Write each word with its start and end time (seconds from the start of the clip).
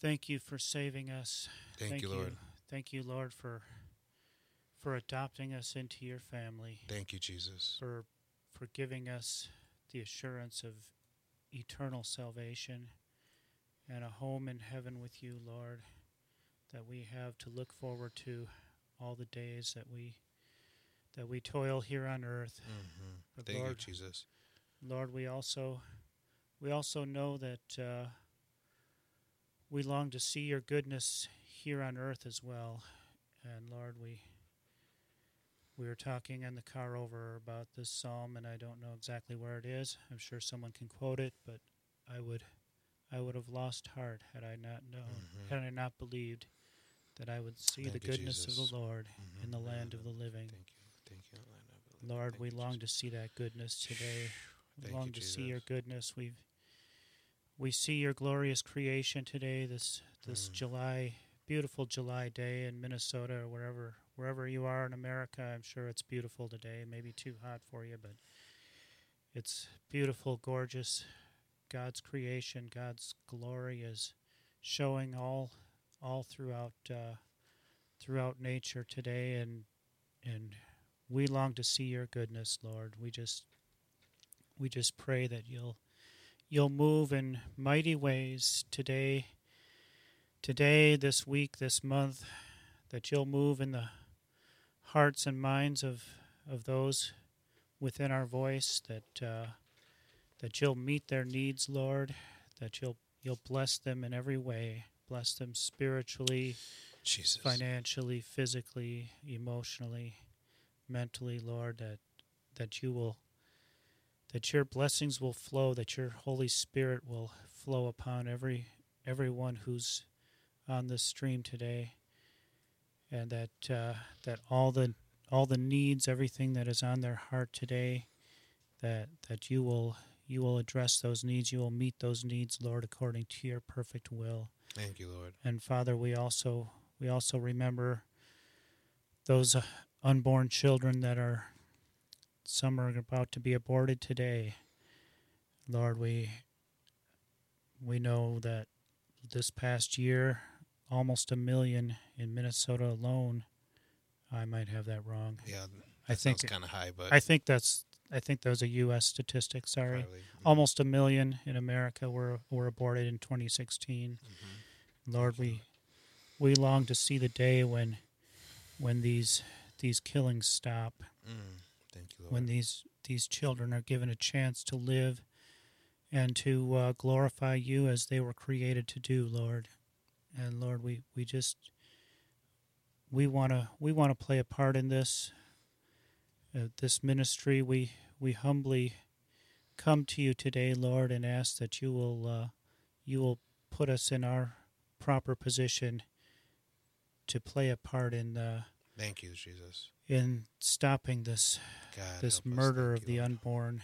Thank 0.00 0.28
you 0.28 0.38
for 0.38 0.58
saving 0.58 1.10
us. 1.10 1.48
Thank, 1.78 2.02
you, 2.02 2.08
Lord. 2.08 2.36
Thank 2.70 2.92
you, 2.92 3.02
Lord, 3.02 3.34
for 3.34 3.62
for 4.82 4.94
adopting 4.94 5.52
us 5.52 5.76
into 5.76 6.06
your 6.06 6.20
family, 6.20 6.80
Thank 6.88 7.12
you, 7.12 7.18
Jesus. 7.18 7.76
for 7.78 8.04
for 8.54 8.68
giving 8.72 9.08
us 9.08 9.48
the 9.92 10.00
assurance 10.00 10.62
of 10.62 10.72
eternal 11.52 12.02
salvation 12.02 12.88
and 13.88 14.04
a 14.04 14.08
home 14.08 14.48
in 14.48 14.60
heaven 14.60 15.00
with 15.00 15.22
you, 15.22 15.38
Lord, 15.44 15.82
that 16.72 16.86
we 16.86 17.06
have 17.12 17.36
to 17.38 17.50
look 17.50 17.72
forward 17.72 18.12
to 18.24 18.46
all 18.98 19.14
the 19.14 19.26
days 19.26 19.74
that 19.76 19.90
we 19.92 20.16
that 21.16 21.28
we 21.28 21.40
toil 21.40 21.80
here 21.82 22.06
on 22.06 22.24
earth. 22.24 22.60
hmm 22.64 23.16
But 23.36 23.46
Thank 23.46 23.58
Lord, 23.58 23.70
you, 23.70 23.92
Jesus. 23.92 24.24
Lord, 24.82 25.12
we 25.12 25.26
also 25.26 25.82
we 26.58 26.70
also 26.70 27.04
know 27.04 27.36
that 27.36 27.78
uh, 27.78 28.06
we 29.70 29.82
long 29.82 30.10
to 30.10 30.20
see 30.20 30.40
your 30.40 30.60
goodness 30.60 31.28
here 31.44 31.82
on 31.82 31.96
earth 31.96 32.26
as 32.26 32.42
well. 32.42 32.82
And 33.44 33.70
Lord, 33.70 33.96
we 34.00 34.20
we 35.78 35.86
were 35.86 35.94
talking 35.94 36.42
in 36.42 36.56
the 36.56 36.62
car 36.62 36.94
over 36.96 37.36
about 37.36 37.68
this 37.76 37.88
psalm, 37.88 38.36
and 38.36 38.46
I 38.46 38.56
don't 38.56 38.82
know 38.82 38.92
exactly 38.94 39.34
where 39.34 39.56
it 39.56 39.64
is. 39.64 39.96
I'm 40.10 40.18
sure 40.18 40.38
someone 40.40 40.72
can 40.72 40.88
quote 40.88 41.18
it, 41.20 41.32
but 41.46 41.60
I 42.12 42.20
would 42.20 42.44
I 43.12 43.20
would 43.20 43.34
have 43.34 43.48
lost 43.48 43.88
heart 43.94 44.22
had 44.34 44.44
I 44.44 44.56
not 44.56 44.82
known, 44.90 45.26
Mhm. 45.34 45.48
had 45.48 45.58
I 45.60 45.70
not 45.70 45.98
believed 45.98 46.46
that 47.16 47.28
I 47.28 47.40
would 47.40 47.58
see 47.58 47.82
Thank 47.84 47.94
the 47.94 47.98
goodness 48.08 48.44
Jesus. 48.44 48.58
of 48.60 48.68
the 48.70 48.76
Lord 48.76 49.08
Mhm. 49.08 49.42
in 49.44 49.50
the 49.50 49.58
land 49.58 49.94
of 49.94 50.04
the 50.04 50.10
living. 50.12 50.48
Thank 50.48 50.70
you. 50.70 50.84
Thank 51.06 51.32
you. 51.32 51.38
Lord. 51.38 51.64
I 51.68 51.88
believe. 51.88 52.02
Lord, 52.10 52.32
Thank 52.34 52.40
we 52.42 52.50
long 52.50 52.74
Jesus. 52.78 52.90
to 52.92 52.96
see 52.98 53.08
that 53.10 53.34
goodness 53.34 53.80
today. 53.80 54.30
We 54.76 54.82
Thank 54.84 54.94
long 54.94 55.06
you, 55.08 55.12
to 55.14 55.22
see 55.22 55.42
your 55.42 55.60
goodness. 55.60 56.14
We 56.16 56.32
we 57.60 57.70
see 57.70 57.92
your 57.92 58.14
glorious 58.14 58.62
creation 58.62 59.22
today. 59.22 59.66
This 59.66 60.00
this 60.26 60.48
Mm. 60.48 60.52
July, 60.52 61.14
beautiful 61.46 61.84
July 61.84 62.30
day 62.30 62.64
in 62.64 62.80
Minnesota 62.80 63.34
or 63.34 63.48
wherever 63.48 63.98
wherever 64.14 64.48
you 64.48 64.64
are 64.64 64.86
in 64.86 64.94
America. 64.94 65.42
I'm 65.42 65.62
sure 65.62 65.86
it's 65.86 66.02
beautiful 66.02 66.48
today. 66.48 66.84
Maybe 66.88 67.12
too 67.12 67.36
hot 67.42 67.60
for 67.70 67.84
you, 67.84 67.98
but 68.00 68.16
it's 69.34 69.68
beautiful, 69.90 70.38
gorgeous. 70.38 71.04
God's 71.68 72.00
creation, 72.00 72.68
God's 72.74 73.14
glory 73.26 73.82
is 73.82 74.14
showing 74.62 75.14
all 75.14 75.52
all 76.00 76.22
throughout 76.22 76.72
uh, 76.90 77.16
throughout 78.00 78.40
nature 78.40 78.84
today, 78.84 79.34
and 79.34 79.64
and 80.24 80.56
we 81.10 81.26
long 81.26 81.52
to 81.54 81.62
see 81.62 81.84
your 81.84 82.06
goodness, 82.06 82.58
Lord. 82.62 82.96
We 82.98 83.10
just 83.10 83.44
we 84.58 84.70
just 84.70 84.96
pray 84.96 85.26
that 85.26 85.46
you'll 85.46 85.76
you'll 86.50 86.68
move 86.68 87.12
in 87.12 87.38
mighty 87.56 87.94
ways 87.94 88.64
today 88.70 89.26
today 90.42 90.96
this 90.96 91.26
week 91.26 91.56
this 91.58 91.82
month 91.82 92.24
that 92.90 93.10
you'll 93.10 93.24
move 93.24 93.60
in 93.60 93.70
the 93.70 93.88
hearts 94.82 95.26
and 95.26 95.40
minds 95.40 95.82
of 95.82 96.04
of 96.50 96.64
those 96.64 97.12
within 97.78 98.10
our 98.10 98.26
voice 98.26 98.82
that 98.88 99.26
uh, 99.26 99.46
that 100.40 100.60
you'll 100.60 100.74
meet 100.74 101.08
their 101.08 101.24
needs 101.24 101.68
lord 101.68 102.14
that 102.60 102.82
you'll 102.82 102.96
you'll 103.22 103.40
bless 103.48 103.78
them 103.78 104.04
in 104.04 104.12
every 104.12 104.36
way 104.36 104.86
bless 105.08 105.34
them 105.34 105.54
spiritually 105.54 106.56
Jesus. 107.02 107.36
financially, 107.36 108.20
physically, 108.20 109.12
emotionally, 109.26 110.16
mentally, 110.88 111.38
Lord, 111.38 111.78
that 111.78 111.98
that 112.56 112.82
you 112.82 112.92
will 112.92 113.16
that 114.32 114.52
your 114.52 114.64
blessings 114.64 115.20
will 115.20 115.32
flow, 115.32 115.74
that 115.74 115.96
your 115.96 116.10
Holy 116.10 116.48
Spirit 116.48 117.02
will 117.06 117.32
flow 117.48 117.86
upon 117.86 118.28
every 118.28 118.66
everyone 119.06 119.56
who's 119.64 120.04
on 120.68 120.86
this 120.86 121.02
stream 121.02 121.42
today, 121.42 121.94
and 123.10 123.30
that 123.30 123.50
uh, 123.70 123.94
that 124.24 124.40
all 124.50 124.72
the 124.72 124.94
all 125.30 125.46
the 125.46 125.58
needs, 125.58 126.08
everything 126.08 126.52
that 126.54 126.68
is 126.68 126.82
on 126.82 127.00
their 127.00 127.16
heart 127.30 127.52
today, 127.52 128.06
that 128.82 129.08
that 129.28 129.50
you 129.50 129.62
will 129.62 129.96
you 130.26 130.42
will 130.42 130.58
address 130.58 131.00
those 131.00 131.24
needs, 131.24 131.50
you 131.50 131.58
will 131.58 131.72
meet 131.72 131.98
those 131.98 132.24
needs, 132.24 132.58
Lord, 132.62 132.84
according 132.84 133.26
to 133.28 133.48
your 133.48 133.60
perfect 133.60 134.12
will. 134.12 134.48
Thank 134.74 135.00
you, 135.00 135.10
Lord. 135.10 135.32
And 135.44 135.60
Father, 135.60 135.96
we 135.96 136.14
also 136.14 136.70
we 137.00 137.08
also 137.08 137.38
remember 137.38 138.04
those 139.26 139.54
uh, 139.54 139.62
unborn 140.04 140.48
children 140.48 141.00
that 141.00 141.18
are 141.18 141.46
some 142.44 142.80
are 142.80 142.96
about 142.96 143.32
to 143.32 143.40
be 143.40 143.52
aborted 143.52 144.00
today. 144.00 144.54
Lord, 145.68 145.98
we 145.98 146.30
we 147.84 147.98
know 147.98 148.38
that 148.40 148.66
this 149.32 149.50
past 149.50 149.96
year 149.98 150.40
almost 150.90 151.30
a 151.32 151.36
million 151.36 151.96
in 152.18 152.34
Minnesota 152.34 152.84
alone. 152.86 153.44
I 154.32 154.44
might 154.44 154.68
have 154.68 154.84
that 154.86 155.04
wrong. 155.06 155.38
Yeah, 155.46 155.66
I 156.08 156.14
think 156.14 156.46
kind 156.46 156.64
of 156.64 156.70
high, 156.70 156.90
but 156.96 157.12
I 157.12 157.20
think 157.20 157.44
that's 157.46 157.84
I 158.12 158.18
think 158.20 158.40
that 158.42 158.48
was 158.50 158.62
a 158.62 158.68
US 158.68 159.06
statistics. 159.06 159.72
sorry. 159.72 160.02
probably. 160.02 160.20
Almost 160.44 160.80
a 160.80 160.84
million 160.84 161.38
in 161.46 161.56
America 161.56 162.10
were 162.10 162.40
were 162.50 162.66
aborted 162.66 163.06
in 163.06 163.18
2016. 163.18 164.18
Mhm. 164.24 165.12
Lord, 165.12 165.38
we 165.38 165.62
we 166.38 166.54
long 166.54 166.86
to 166.86 166.94
see 166.94 167.18
the 167.18 167.28
day 167.28 167.62
when 167.64 167.98
when 168.78 169.02
these 169.02 169.42
these 169.78 170.00
killings 170.00 170.46
stop, 170.46 171.02
Mm. 171.28 171.58
Thank 172.00 172.18
you, 172.18 172.24
Lord. 172.24 172.32
when 172.32 172.46
these 172.46 172.84
these 173.04 173.26
children 173.26 173.72
are 173.72 173.82
given 173.82 174.08
a 174.08 174.14
chance 174.14 174.64
to 174.64 174.76
live 174.76 175.22
and 176.10 176.34
to 176.36 176.74
uh, 176.74 176.92
glorify 176.96 177.54
you 177.54 177.88
as 177.88 178.06
they 178.06 178.20
were 178.20 178.32
created 178.32 178.88
to 178.88 178.98
do, 178.98 179.26
Lord. 179.30 179.68
And 180.36 180.60
Lord, 180.60 180.82
we 180.82 181.02
we 181.14 181.24
just 181.24 181.70
we 183.10 183.26
want 183.26 183.52
to 183.52 183.68
we 183.78 183.92
want 183.92 184.10
to 184.10 184.24
play 184.24 184.38
a 184.38 184.44
part 184.44 184.76
in 184.76 184.88
this 184.88 185.32
uh, 186.54 186.68
this 186.80 187.02
ministry. 187.02 187.60
We 187.62 187.92
we 188.18 188.32
humbly 188.32 188.94
come 189.76 190.04
to 190.06 190.22
you 190.22 190.34
today, 190.34 190.74
Lord, 190.74 191.12
and 191.12 191.24
ask 191.24 191.58
that 191.58 191.82
you 191.82 191.92
will 191.92 192.26
uh, 192.26 192.46
you 193.04 193.20
will 193.20 193.38
put 193.70 193.88
us 193.88 194.10
in 194.10 194.24
our 194.24 194.54
proper 194.98 195.34
position 195.34 196.02
to 197.26 197.40
play 197.40 197.70
a 197.70 197.76
part 197.76 198.14
in 198.14 198.34
the. 198.34 198.64
Thank 198.96 199.22
you, 199.22 199.32
Jesus. 199.32 199.90
In 200.10 200.44
stopping 200.58 201.22
this 201.22 201.60
God, 201.96 202.20
this 202.20 202.38
us. 202.38 202.44
murder 202.44 202.94
of 202.94 203.04
the 203.04 203.18
Lord. 203.18 203.30
unborn. 203.30 203.82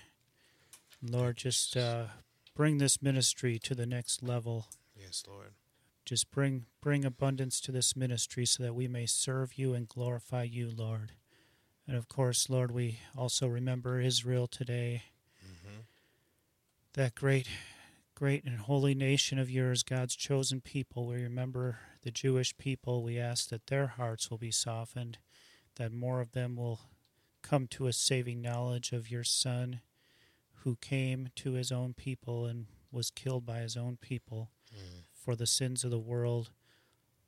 Lord, 1.01 1.37
just 1.37 1.77
uh, 1.77 2.07
bring 2.55 2.79
this 2.79 3.01
ministry 3.01 3.59
to 3.61 3.75
the 3.75 3.87
next 3.87 4.23
level. 4.23 4.67
Yes, 4.97 5.23
Lord. 5.29 5.53
Just 6.05 6.31
bring 6.31 6.67
bring 6.81 7.05
abundance 7.05 7.61
to 7.63 7.73
this 7.73 7.95
ministry 7.95 8.45
so 8.45 8.63
that 8.63 8.75
we 8.75 8.89
may 8.89 9.07
serve 9.07 9.57
you 9.57 9.73
and 9.73 9.89
glorify 9.89 10.43
you, 10.43 10.71
Lord. 10.75 11.13
And 11.87 11.97
of 11.97 12.09
course, 12.09 12.51
Lord, 12.51 12.73
we 12.73 12.99
also 13.17 13.47
remember 13.47 14.01
Israel 14.01 14.49
today, 14.49 15.05
hmm 15.41 15.81
that 16.95 17.15
great 17.15 17.47
great 18.17 18.45
and 18.45 18.61
holy 18.61 18.95
nation 18.95 19.39
of 19.39 19.51
yours, 19.51 19.83
God's 19.83 20.17
chosen 20.17 20.61
people. 20.61 21.07
We 21.07 21.23
remember 21.23 21.79
the 22.03 22.11
Jewish 22.11 22.57
people. 22.57 23.03
We 23.03 23.19
ask 23.19 23.51
that 23.51 23.67
their 23.67 23.89
hearts 23.89 24.31
will 24.31 24.39
be 24.39 24.51
softened, 24.51 25.19
that 25.77 25.93
more 25.93 26.21
of 26.21 26.33
them 26.33 26.57
will 26.57 26.81
come 27.43 27.67
to 27.69 27.87
a 27.87 27.93
saving 27.93 28.43
knowledge 28.43 28.93
of 28.93 29.11
your 29.11 29.25
Son, 29.25 29.81
who 30.65 30.77
came 30.77 31.29
to 31.37 31.53
his 31.53 31.71
own 31.71 31.95
people 31.95 32.45
and 32.47 32.67
was 32.91 33.11
killed 33.11 33.47
by 33.47 33.59
his 33.61 33.77
own 33.77 33.97
people 33.97 34.51
Mm. 34.75 35.05
for 35.13 35.37
the 35.37 35.47
sins 35.47 35.85
of 35.85 35.91
the 35.93 35.99
world. 35.99 36.51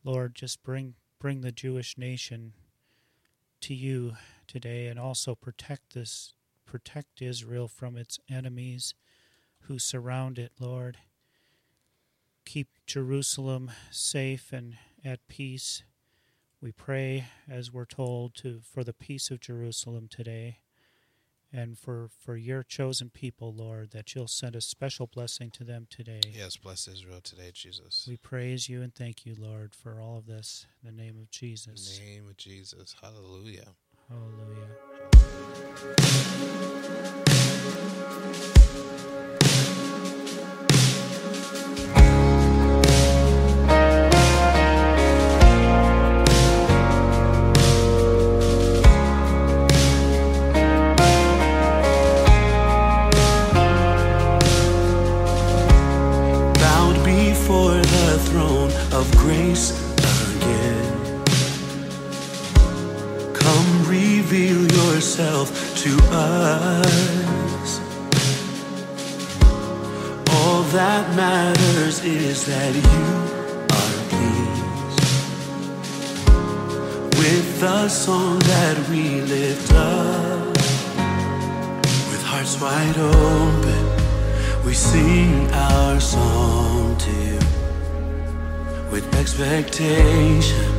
Lord, 0.02 0.34
just 0.34 0.62
bring 0.64 0.96
bring 1.20 1.40
the 1.42 1.52
Jewish 1.52 1.96
nation 1.96 2.52
to 3.60 3.74
you 3.74 4.16
today 4.48 4.88
and 4.88 4.98
also 4.98 5.34
protect 5.36 5.92
this 5.94 6.34
protect 6.64 7.22
Israel 7.22 7.68
from 7.68 7.96
its 7.96 8.18
enemies 8.28 8.94
who 9.62 9.78
surround 9.78 10.38
it, 10.38 10.52
Lord. 10.58 10.98
Keep 12.44 12.68
Jerusalem 12.86 13.70
safe 13.90 14.52
and 14.52 14.78
at 15.04 15.26
peace. 15.28 15.82
We 16.60 16.72
pray 16.72 17.26
as 17.48 17.72
we're 17.72 17.84
told 17.84 18.34
to 18.36 18.60
for 18.60 18.82
the 18.82 18.92
peace 18.92 19.30
of 19.30 19.38
Jerusalem 19.38 20.08
today 20.10 20.58
and 21.52 21.78
for 21.78 22.10
for 22.20 22.36
your 22.36 22.64
chosen 22.64 23.10
people, 23.10 23.54
Lord, 23.54 23.92
that 23.92 24.14
you'll 24.14 24.26
send 24.26 24.56
a 24.56 24.60
special 24.60 25.06
blessing 25.06 25.50
to 25.52 25.62
them 25.62 25.86
today. 25.88 26.20
Yes, 26.32 26.56
bless 26.56 26.88
Israel 26.88 27.20
today, 27.20 27.52
Jesus. 27.54 28.06
We 28.08 28.16
praise 28.16 28.68
you 28.68 28.82
and 28.82 28.92
thank 28.92 29.24
you, 29.24 29.36
Lord, 29.38 29.72
for 29.72 30.00
all 30.00 30.18
of 30.18 30.26
this. 30.26 30.66
In 30.82 30.96
the 30.96 31.02
name 31.02 31.16
of 31.20 31.30
Jesus. 31.30 31.96
In 31.98 32.04
the 32.04 32.10
name 32.12 32.28
of 32.28 32.36
Jesus. 32.36 32.96
Hallelujah. 33.00 33.68
Hallelujah. 34.08 34.68
Bound 35.96 37.27
of 58.98 59.16
grace 59.16 59.70
again. 60.34 61.22
Come 63.32 63.84
reveal 63.86 64.60
yourself 64.78 65.48
to 65.84 65.90
us. 66.10 67.80
All 70.34 70.62
that 70.78 71.04
matters 71.14 72.04
is 72.04 72.44
that 72.46 72.74
you 72.74 73.06
are 73.78 73.96
pleased 74.10 75.00
with 77.20 77.60
the 77.60 77.88
song 77.88 78.40
that 78.40 78.76
we 78.90 79.20
lift 79.20 79.72
up. 79.74 80.48
With 82.10 82.22
hearts 82.24 82.60
wide 82.60 82.98
open, 82.98 83.84
we 84.66 84.74
sing 84.74 85.48
our 85.52 86.00
song 86.00 86.96
to 86.96 87.10
you. 87.12 87.57
With 88.90 89.14
expectation, 89.14 90.72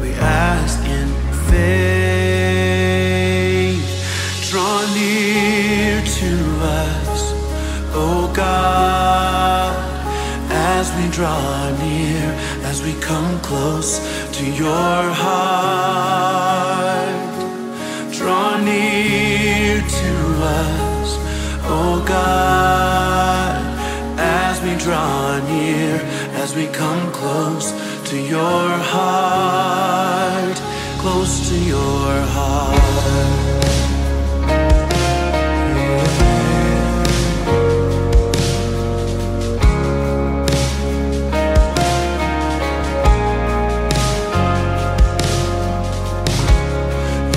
we 0.00 0.12
ask 0.14 0.84
in 0.88 1.08
faith. 1.50 2.58
Draw 4.50 4.80
near 4.94 6.02
to 6.02 6.32
us, 6.62 7.32
O 7.94 8.30
God, 8.34 9.72
as 10.50 10.92
we 10.96 11.08
draw 11.10 11.70
near, 11.78 12.34
as 12.64 12.82
we 12.82 12.92
come 13.00 13.38
close 13.40 14.00
to 14.36 14.44
your 14.44 15.12
heart. 15.22 16.37
As 26.48 26.56
we 26.56 26.66
come 26.68 27.12
close 27.12 27.72
to 28.08 28.16
your 28.20 28.68
heart, 28.92 30.56
close 30.98 31.48
to 31.48 31.58
your 31.58 32.20
heart. 32.34 32.78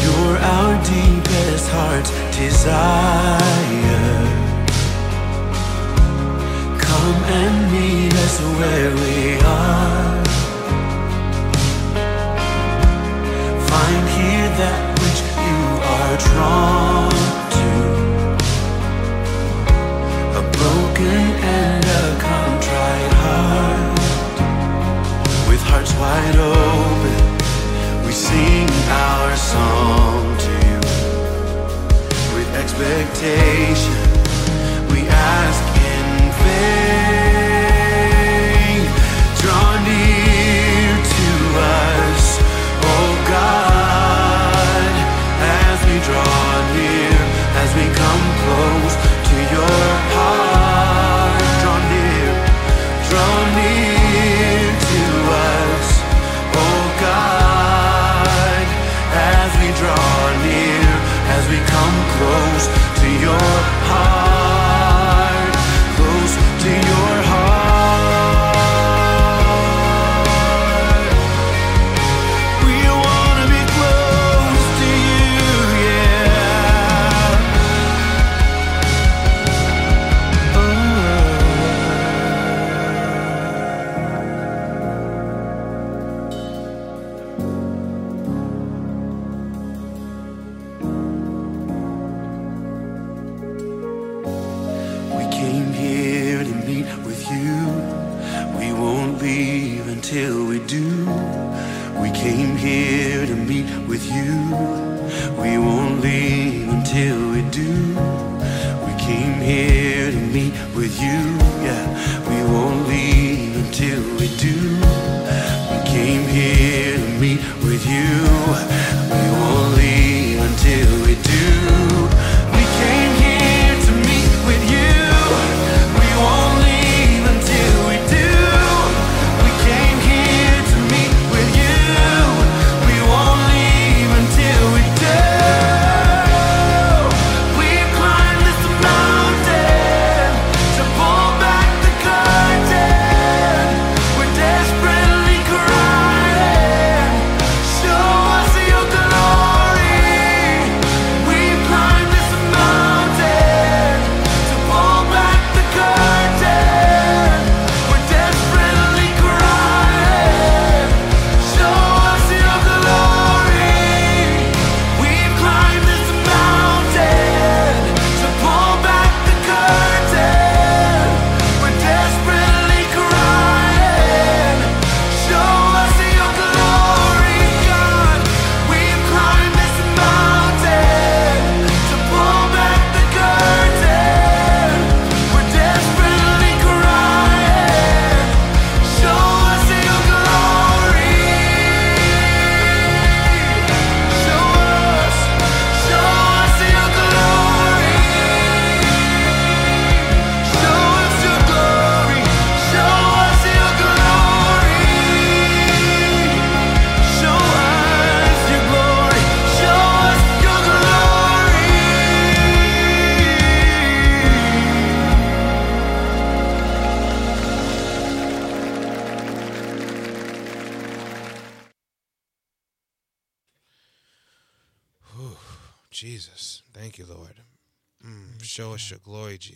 You're 0.03 0.37
our 0.37 0.73
deepest 0.83 1.69
heart's 1.69 2.11
desire. 2.37 3.50
Where 8.61 8.93
we 9.03 9.41
are. 9.41 10.23
Find 13.71 14.05
here 14.17 14.49
that 14.61 14.79
which 15.01 15.19
you 15.45 15.59
are 15.95 16.15
drawn 16.27 17.11
to. 17.57 17.69
A 20.39 20.43
broken 20.57 21.23
and 21.61 21.83
a 22.01 22.05
contrite 22.27 23.13
heart. 23.23 23.99
With 25.49 25.63
hearts 25.71 25.93
wide 26.01 26.37
open, 26.53 27.21
we 28.05 28.11
sing 28.11 28.69
our 29.07 29.35
song 29.53 30.21
to 30.45 30.51
you. 30.67 30.79
With 32.35 32.49
expectation, 32.61 34.01
we 34.91 34.99
ask 35.09 35.63
in 35.93 36.05
faith. 36.43 37.10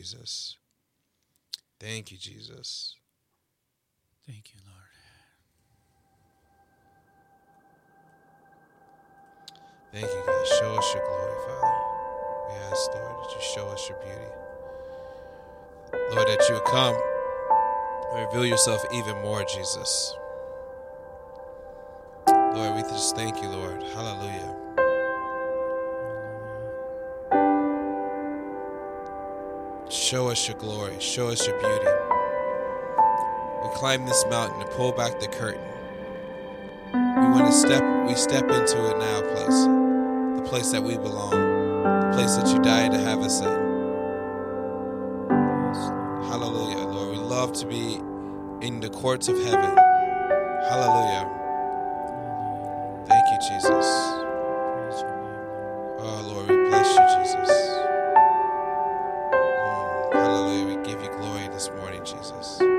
Jesus. 0.06 0.58
Thank 1.80 2.12
you, 2.12 2.18
Jesus. 2.20 2.96
Thank 4.28 4.54
you, 4.54 4.60
Lord. 4.68 4.76
Thank 9.92 10.06
you, 10.06 10.24
God. 10.28 10.48
Show 10.60 10.76
us 10.76 10.94
your 10.94 11.04
glory, 11.08 11.40
Father. 11.48 11.74
We 12.50 12.56
ask, 12.72 12.94
Lord, 12.94 13.16
that 13.24 13.36
you 13.36 13.42
show 13.56 13.68
us 13.70 13.90
your 13.90 13.98
beauty. 13.98 14.32
Lord, 16.14 16.28
that 16.28 16.48
you 16.50 16.56
would 16.56 16.66
come 16.66 16.96
and 18.14 18.28
reveal 18.28 18.46
yourself 18.46 18.86
even 18.94 19.20
more, 19.24 19.44
Jesus. 19.44 20.14
Lord, 22.28 22.76
we 22.76 22.84
just 22.84 23.16
thank 23.16 23.42
you, 23.42 23.50
Lord. 23.50 23.82
Hallelujah. 23.82 24.65
Show 29.90 30.30
us 30.30 30.48
your 30.48 30.58
glory. 30.58 31.00
Show 31.00 31.30
us 31.30 31.46
your 31.48 31.60
beauty. 31.60 31.88
We 33.64 33.70
climb 33.76 34.06
this 34.06 34.26
mountain 34.30 34.60
to 34.62 34.66
pull 34.76 34.92
back 34.92 35.20
the 35.20 35.28
curtain. 35.28 35.62
We 37.04 37.28
want 37.32 37.48
to 37.48 37.52
step, 37.54 37.84
we 38.08 38.16
step 38.16 38.44
into 38.50 38.90
it 38.92 38.98
now, 39.00 39.22
place. 39.22 39.66
The 40.42 40.46
place 40.50 40.72
that 40.72 40.84
we 40.84 40.98
belong. 40.98 41.32
The 41.32 42.12
place 42.18 42.36
that 42.36 42.48
you 42.48 42.60
died 42.64 42.92
to 42.92 43.00
have 43.00 43.20
us 43.20 43.42
in. 43.42 43.76
Hallelujah, 46.30 46.88
Lord. 46.88 47.12
We 47.12 47.18
love 47.18 47.54
to 47.54 47.68
be 47.68 47.96
in 48.66 48.80
the 48.82 48.90
courts 48.90 49.28
of 49.28 49.38
heaven. 49.38 49.78
Hallelujah. 50.70 51.52
Thank 53.08 53.26
you, 53.32 53.38
Jesus. 53.50 53.86
Praise 54.66 55.02
your 55.02 55.12
name, 55.12 56.00
Oh, 56.00 56.24
Lord, 56.34 56.50
we 56.50 56.70
bless 56.70 56.90
you, 56.98 57.24
Jesus. 57.46 57.85
Jesus. 62.06 62.75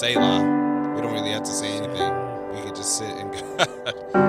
To. 0.00 0.06
We 0.06 0.14
say 0.14 0.16
la. 0.16 0.94
We 0.94 1.02
don't 1.02 1.12
really 1.12 1.30
have 1.30 1.42
to 1.42 1.50
say 1.50 1.76
anything. 1.76 2.54
We 2.54 2.62
could 2.62 2.76
just 2.76 2.98
sit 2.98 3.10
and 3.16 3.32
God. 4.14 4.23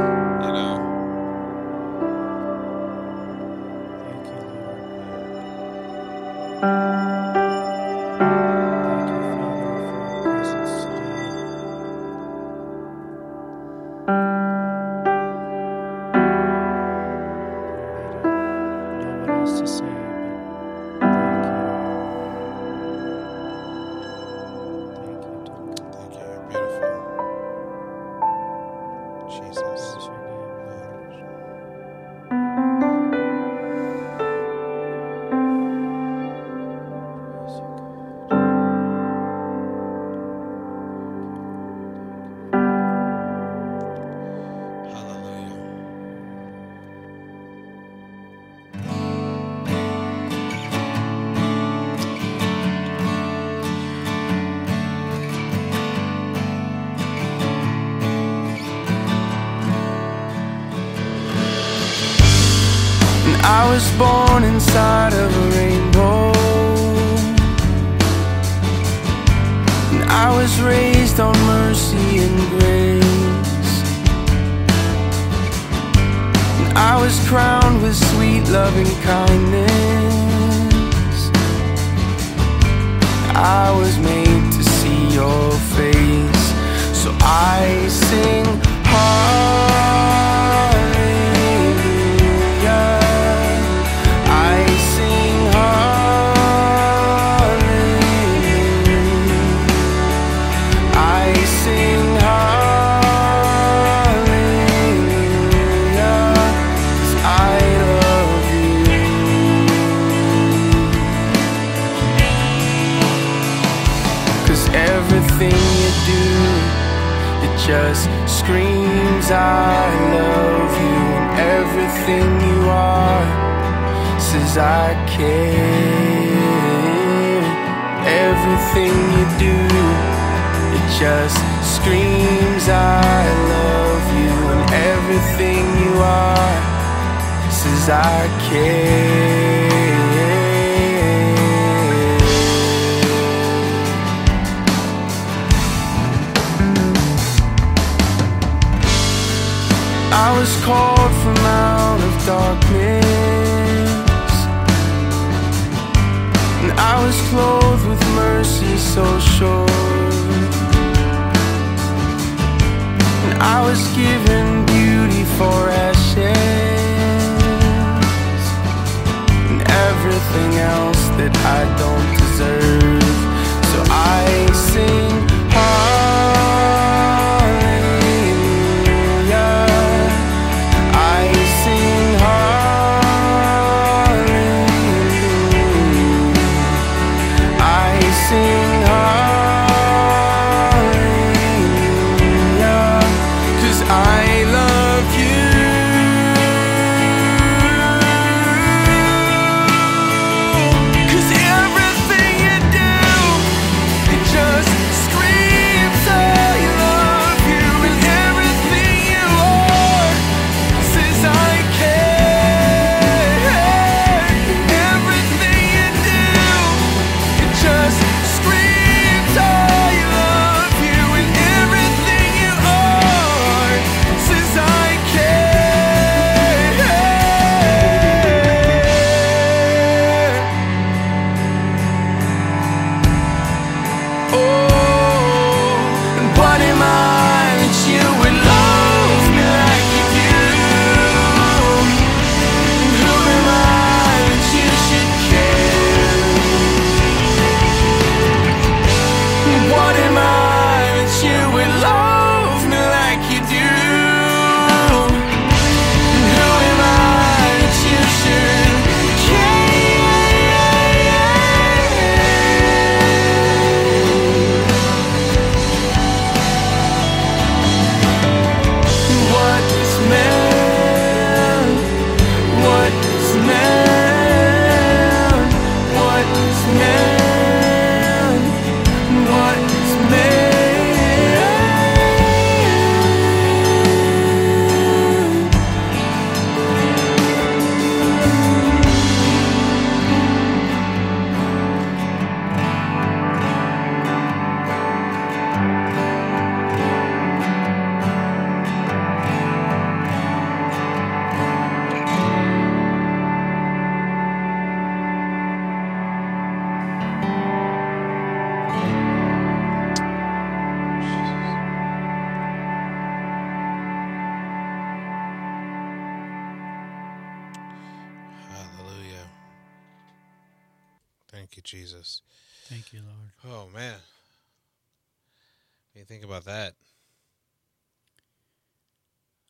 about 326.25 326.45
that? 326.45 326.73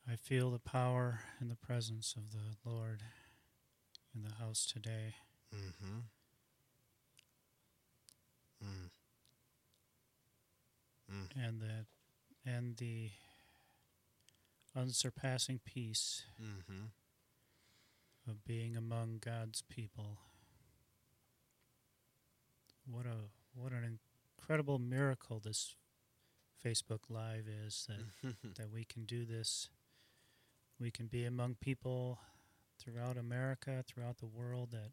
I 0.09 0.15
feel 0.15 0.51
the 0.51 0.59
power 0.59 1.21
and 1.39 1.49
the 1.49 1.55
presence 1.55 2.15
of 2.15 2.31
the 2.31 2.69
Lord 2.69 3.01
in 4.13 4.21
the 4.21 4.35
house 4.35 4.65
today. 4.71 5.15
Mm-hmm. 5.55 5.99
Mm. 8.63 8.89
Mm. 11.11 11.47
And 11.47 11.61
that 11.61 11.85
and 12.45 12.77
the 12.77 13.09
unsurpassing 14.75 15.61
peace 15.65 16.23
mm-hmm. 16.41 16.85
of 18.29 18.45
being 18.45 18.75
among 18.75 19.19
God's 19.23 19.63
people. 19.63 20.19
What 22.85 23.05
a 23.05 23.29
what 23.55 23.71
an 23.71 23.99
incredible 24.37 24.77
miracle 24.77 25.41
this 25.43 25.75
Facebook 26.63 27.09
Live 27.09 27.45
is 27.47 27.87
that, 27.87 28.35
that 28.57 28.71
we 28.71 28.83
can 28.83 29.05
do 29.05 29.25
this. 29.25 29.69
We 30.79 30.91
can 30.91 31.07
be 31.07 31.25
among 31.25 31.55
people 31.55 32.19
throughout 32.79 33.17
America, 33.17 33.83
throughout 33.87 34.17
the 34.17 34.25
world 34.25 34.71
that 34.71 34.91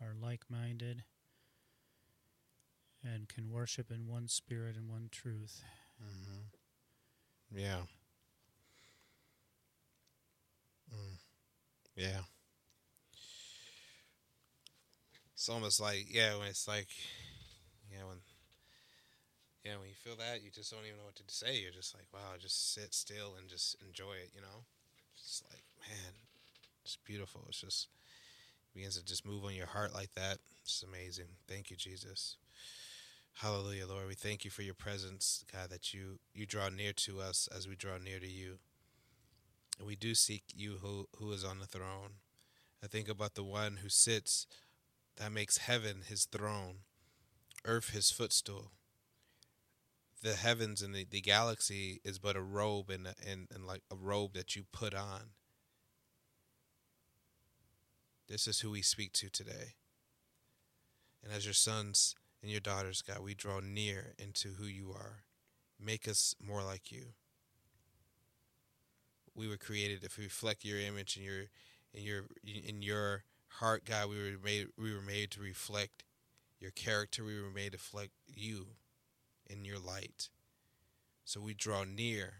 are 0.00 0.14
like 0.20 0.42
minded 0.48 1.04
and 3.02 3.28
can 3.28 3.50
worship 3.50 3.90
in 3.90 4.06
one 4.06 4.28
spirit 4.28 4.76
and 4.76 4.88
one 4.88 5.08
truth. 5.10 5.62
Mm-hmm. 6.02 7.58
Yeah. 7.58 7.80
Mm. 10.94 11.16
Yeah. 11.96 12.20
It's 15.34 15.48
almost 15.48 15.80
like, 15.80 16.06
yeah, 16.10 16.36
when 16.36 16.48
it's 16.48 16.68
like, 16.68 16.88
yeah, 17.90 18.04
when 18.06 18.18
yeah, 19.64 19.76
when 19.78 19.88
you 19.88 19.94
feel 19.94 20.16
that, 20.16 20.42
you 20.42 20.50
just 20.50 20.70
don't 20.70 20.86
even 20.86 20.98
know 20.98 21.04
what 21.04 21.16
to 21.16 21.24
say. 21.28 21.60
You're 21.60 21.72
just 21.72 21.94
like, 21.94 22.06
wow, 22.12 22.36
just 22.40 22.72
sit 22.72 22.94
still 22.94 23.34
and 23.38 23.48
just 23.48 23.76
enjoy 23.86 24.14
it, 24.22 24.30
you 24.34 24.40
know? 24.40 24.64
It's 25.14 25.42
like, 25.50 25.64
man, 25.86 26.12
it's 26.84 26.96
beautiful. 27.04 27.44
It's 27.48 27.60
just 27.60 27.88
it 28.64 28.74
begins 28.74 28.96
to 28.96 29.04
just 29.04 29.26
move 29.26 29.44
on 29.44 29.54
your 29.54 29.66
heart 29.66 29.94
like 29.94 30.14
that. 30.14 30.38
It's 30.62 30.82
amazing. 30.82 31.26
Thank 31.46 31.70
you, 31.70 31.76
Jesus. 31.76 32.36
Hallelujah, 33.34 33.86
Lord. 33.86 34.08
We 34.08 34.14
thank 34.14 34.44
you 34.44 34.50
for 34.50 34.62
your 34.62 34.74
presence, 34.74 35.44
God, 35.52 35.70
that 35.70 35.94
you 35.94 36.18
you 36.34 36.46
draw 36.46 36.68
near 36.68 36.92
to 36.94 37.20
us 37.20 37.48
as 37.54 37.68
we 37.68 37.76
draw 37.76 37.98
near 37.98 38.18
to 38.18 38.28
you. 38.28 38.58
And 39.78 39.86
we 39.86 39.96
do 39.96 40.14
seek 40.14 40.44
you 40.54 40.78
who 40.82 41.08
who 41.18 41.32
is 41.32 41.44
on 41.44 41.58
the 41.58 41.66
throne. 41.66 42.18
I 42.82 42.86
think 42.86 43.08
about 43.08 43.34
the 43.34 43.44
one 43.44 43.78
who 43.82 43.88
sits 43.88 44.46
that 45.16 45.32
makes 45.32 45.58
heaven 45.58 46.02
his 46.06 46.24
throne, 46.24 46.76
earth 47.64 47.90
his 47.90 48.10
footstool. 48.10 48.72
The 50.22 50.34
heavens 50.34 50.82
and 50.82 50.94
the, 50.94 51.06
the 51.08 51.20
galaxy 51.20 52.00
is 52.04 52.18
but 52.18 52.36
a 52.36 52.42
robe 52.42 52.90
and, 52.90 53.08
and, 53.26 53.48
and 53.54 53.66
like 53.66 53.82
a 53.90 53.96
robe 53.96 54.34
that 54.34 54.54
you 54.54 54.64
put 54.70 54.94
on. 54.94 55.30
This 58.28 58.46
is 58.46 58.60
who 58.60 58.70
we 58.70 58.82
speak 58.82 59.12
to 59.14 59.30
today. 59.30 59.74
And 61.24 61.32
as 61.32 61.44
your 61.44 61.54
sons 61.54 62.14
and 62.42 62.50
your 62.50 62.60
daughters, 62.60 63.02
God, 63.02 63.20
we 63.20 63.34
draw 63.34 63.60
near 63.60 64.14
into 64.18 64.50
who 64.50 64.66
you 64.66 64.92
are. 64.92 65.24
Make 65.82 66.06
us 66.06 66.34
more 66.40 66.62
like 66.62 66.92
you. 66.92 67.14
We 69.34 69.48
were 69.48 69.56
created 69.56 70.02
to 70.02 70.20
reflect 70.20 70.64
your 70.64 70.78
image 70.78 71.16
and 71.16 71.24
your 71.24 71.44
in 71.94 72.02
your 72.02 72.24
in 72.44 72.82
your 72.82 73.24
heart, 73.48 73.84
God. 73.84 74.10
We 74.10 74.16
were 74.16 74.38
made 74.42 74.68
we 74.76 74.94
were 74.94 75.00
made 75.00 75.30
to 75.32 75.40
reflect 75.40 76.04
your 76.60 76.70
character. 76.70 77.24
We 77.24 77.40
were 77.40 77.50
made 77.50 77.72
to 77.72 77.78
reflect 77.78 78.12
you 78.26 78.66
in 79.50 79.64
your 79.64 79.78
light. 79.78 80.28
So 81.24 81.40
we 81.40 81.54
draw 81.54 81.84
near 81.84 82.34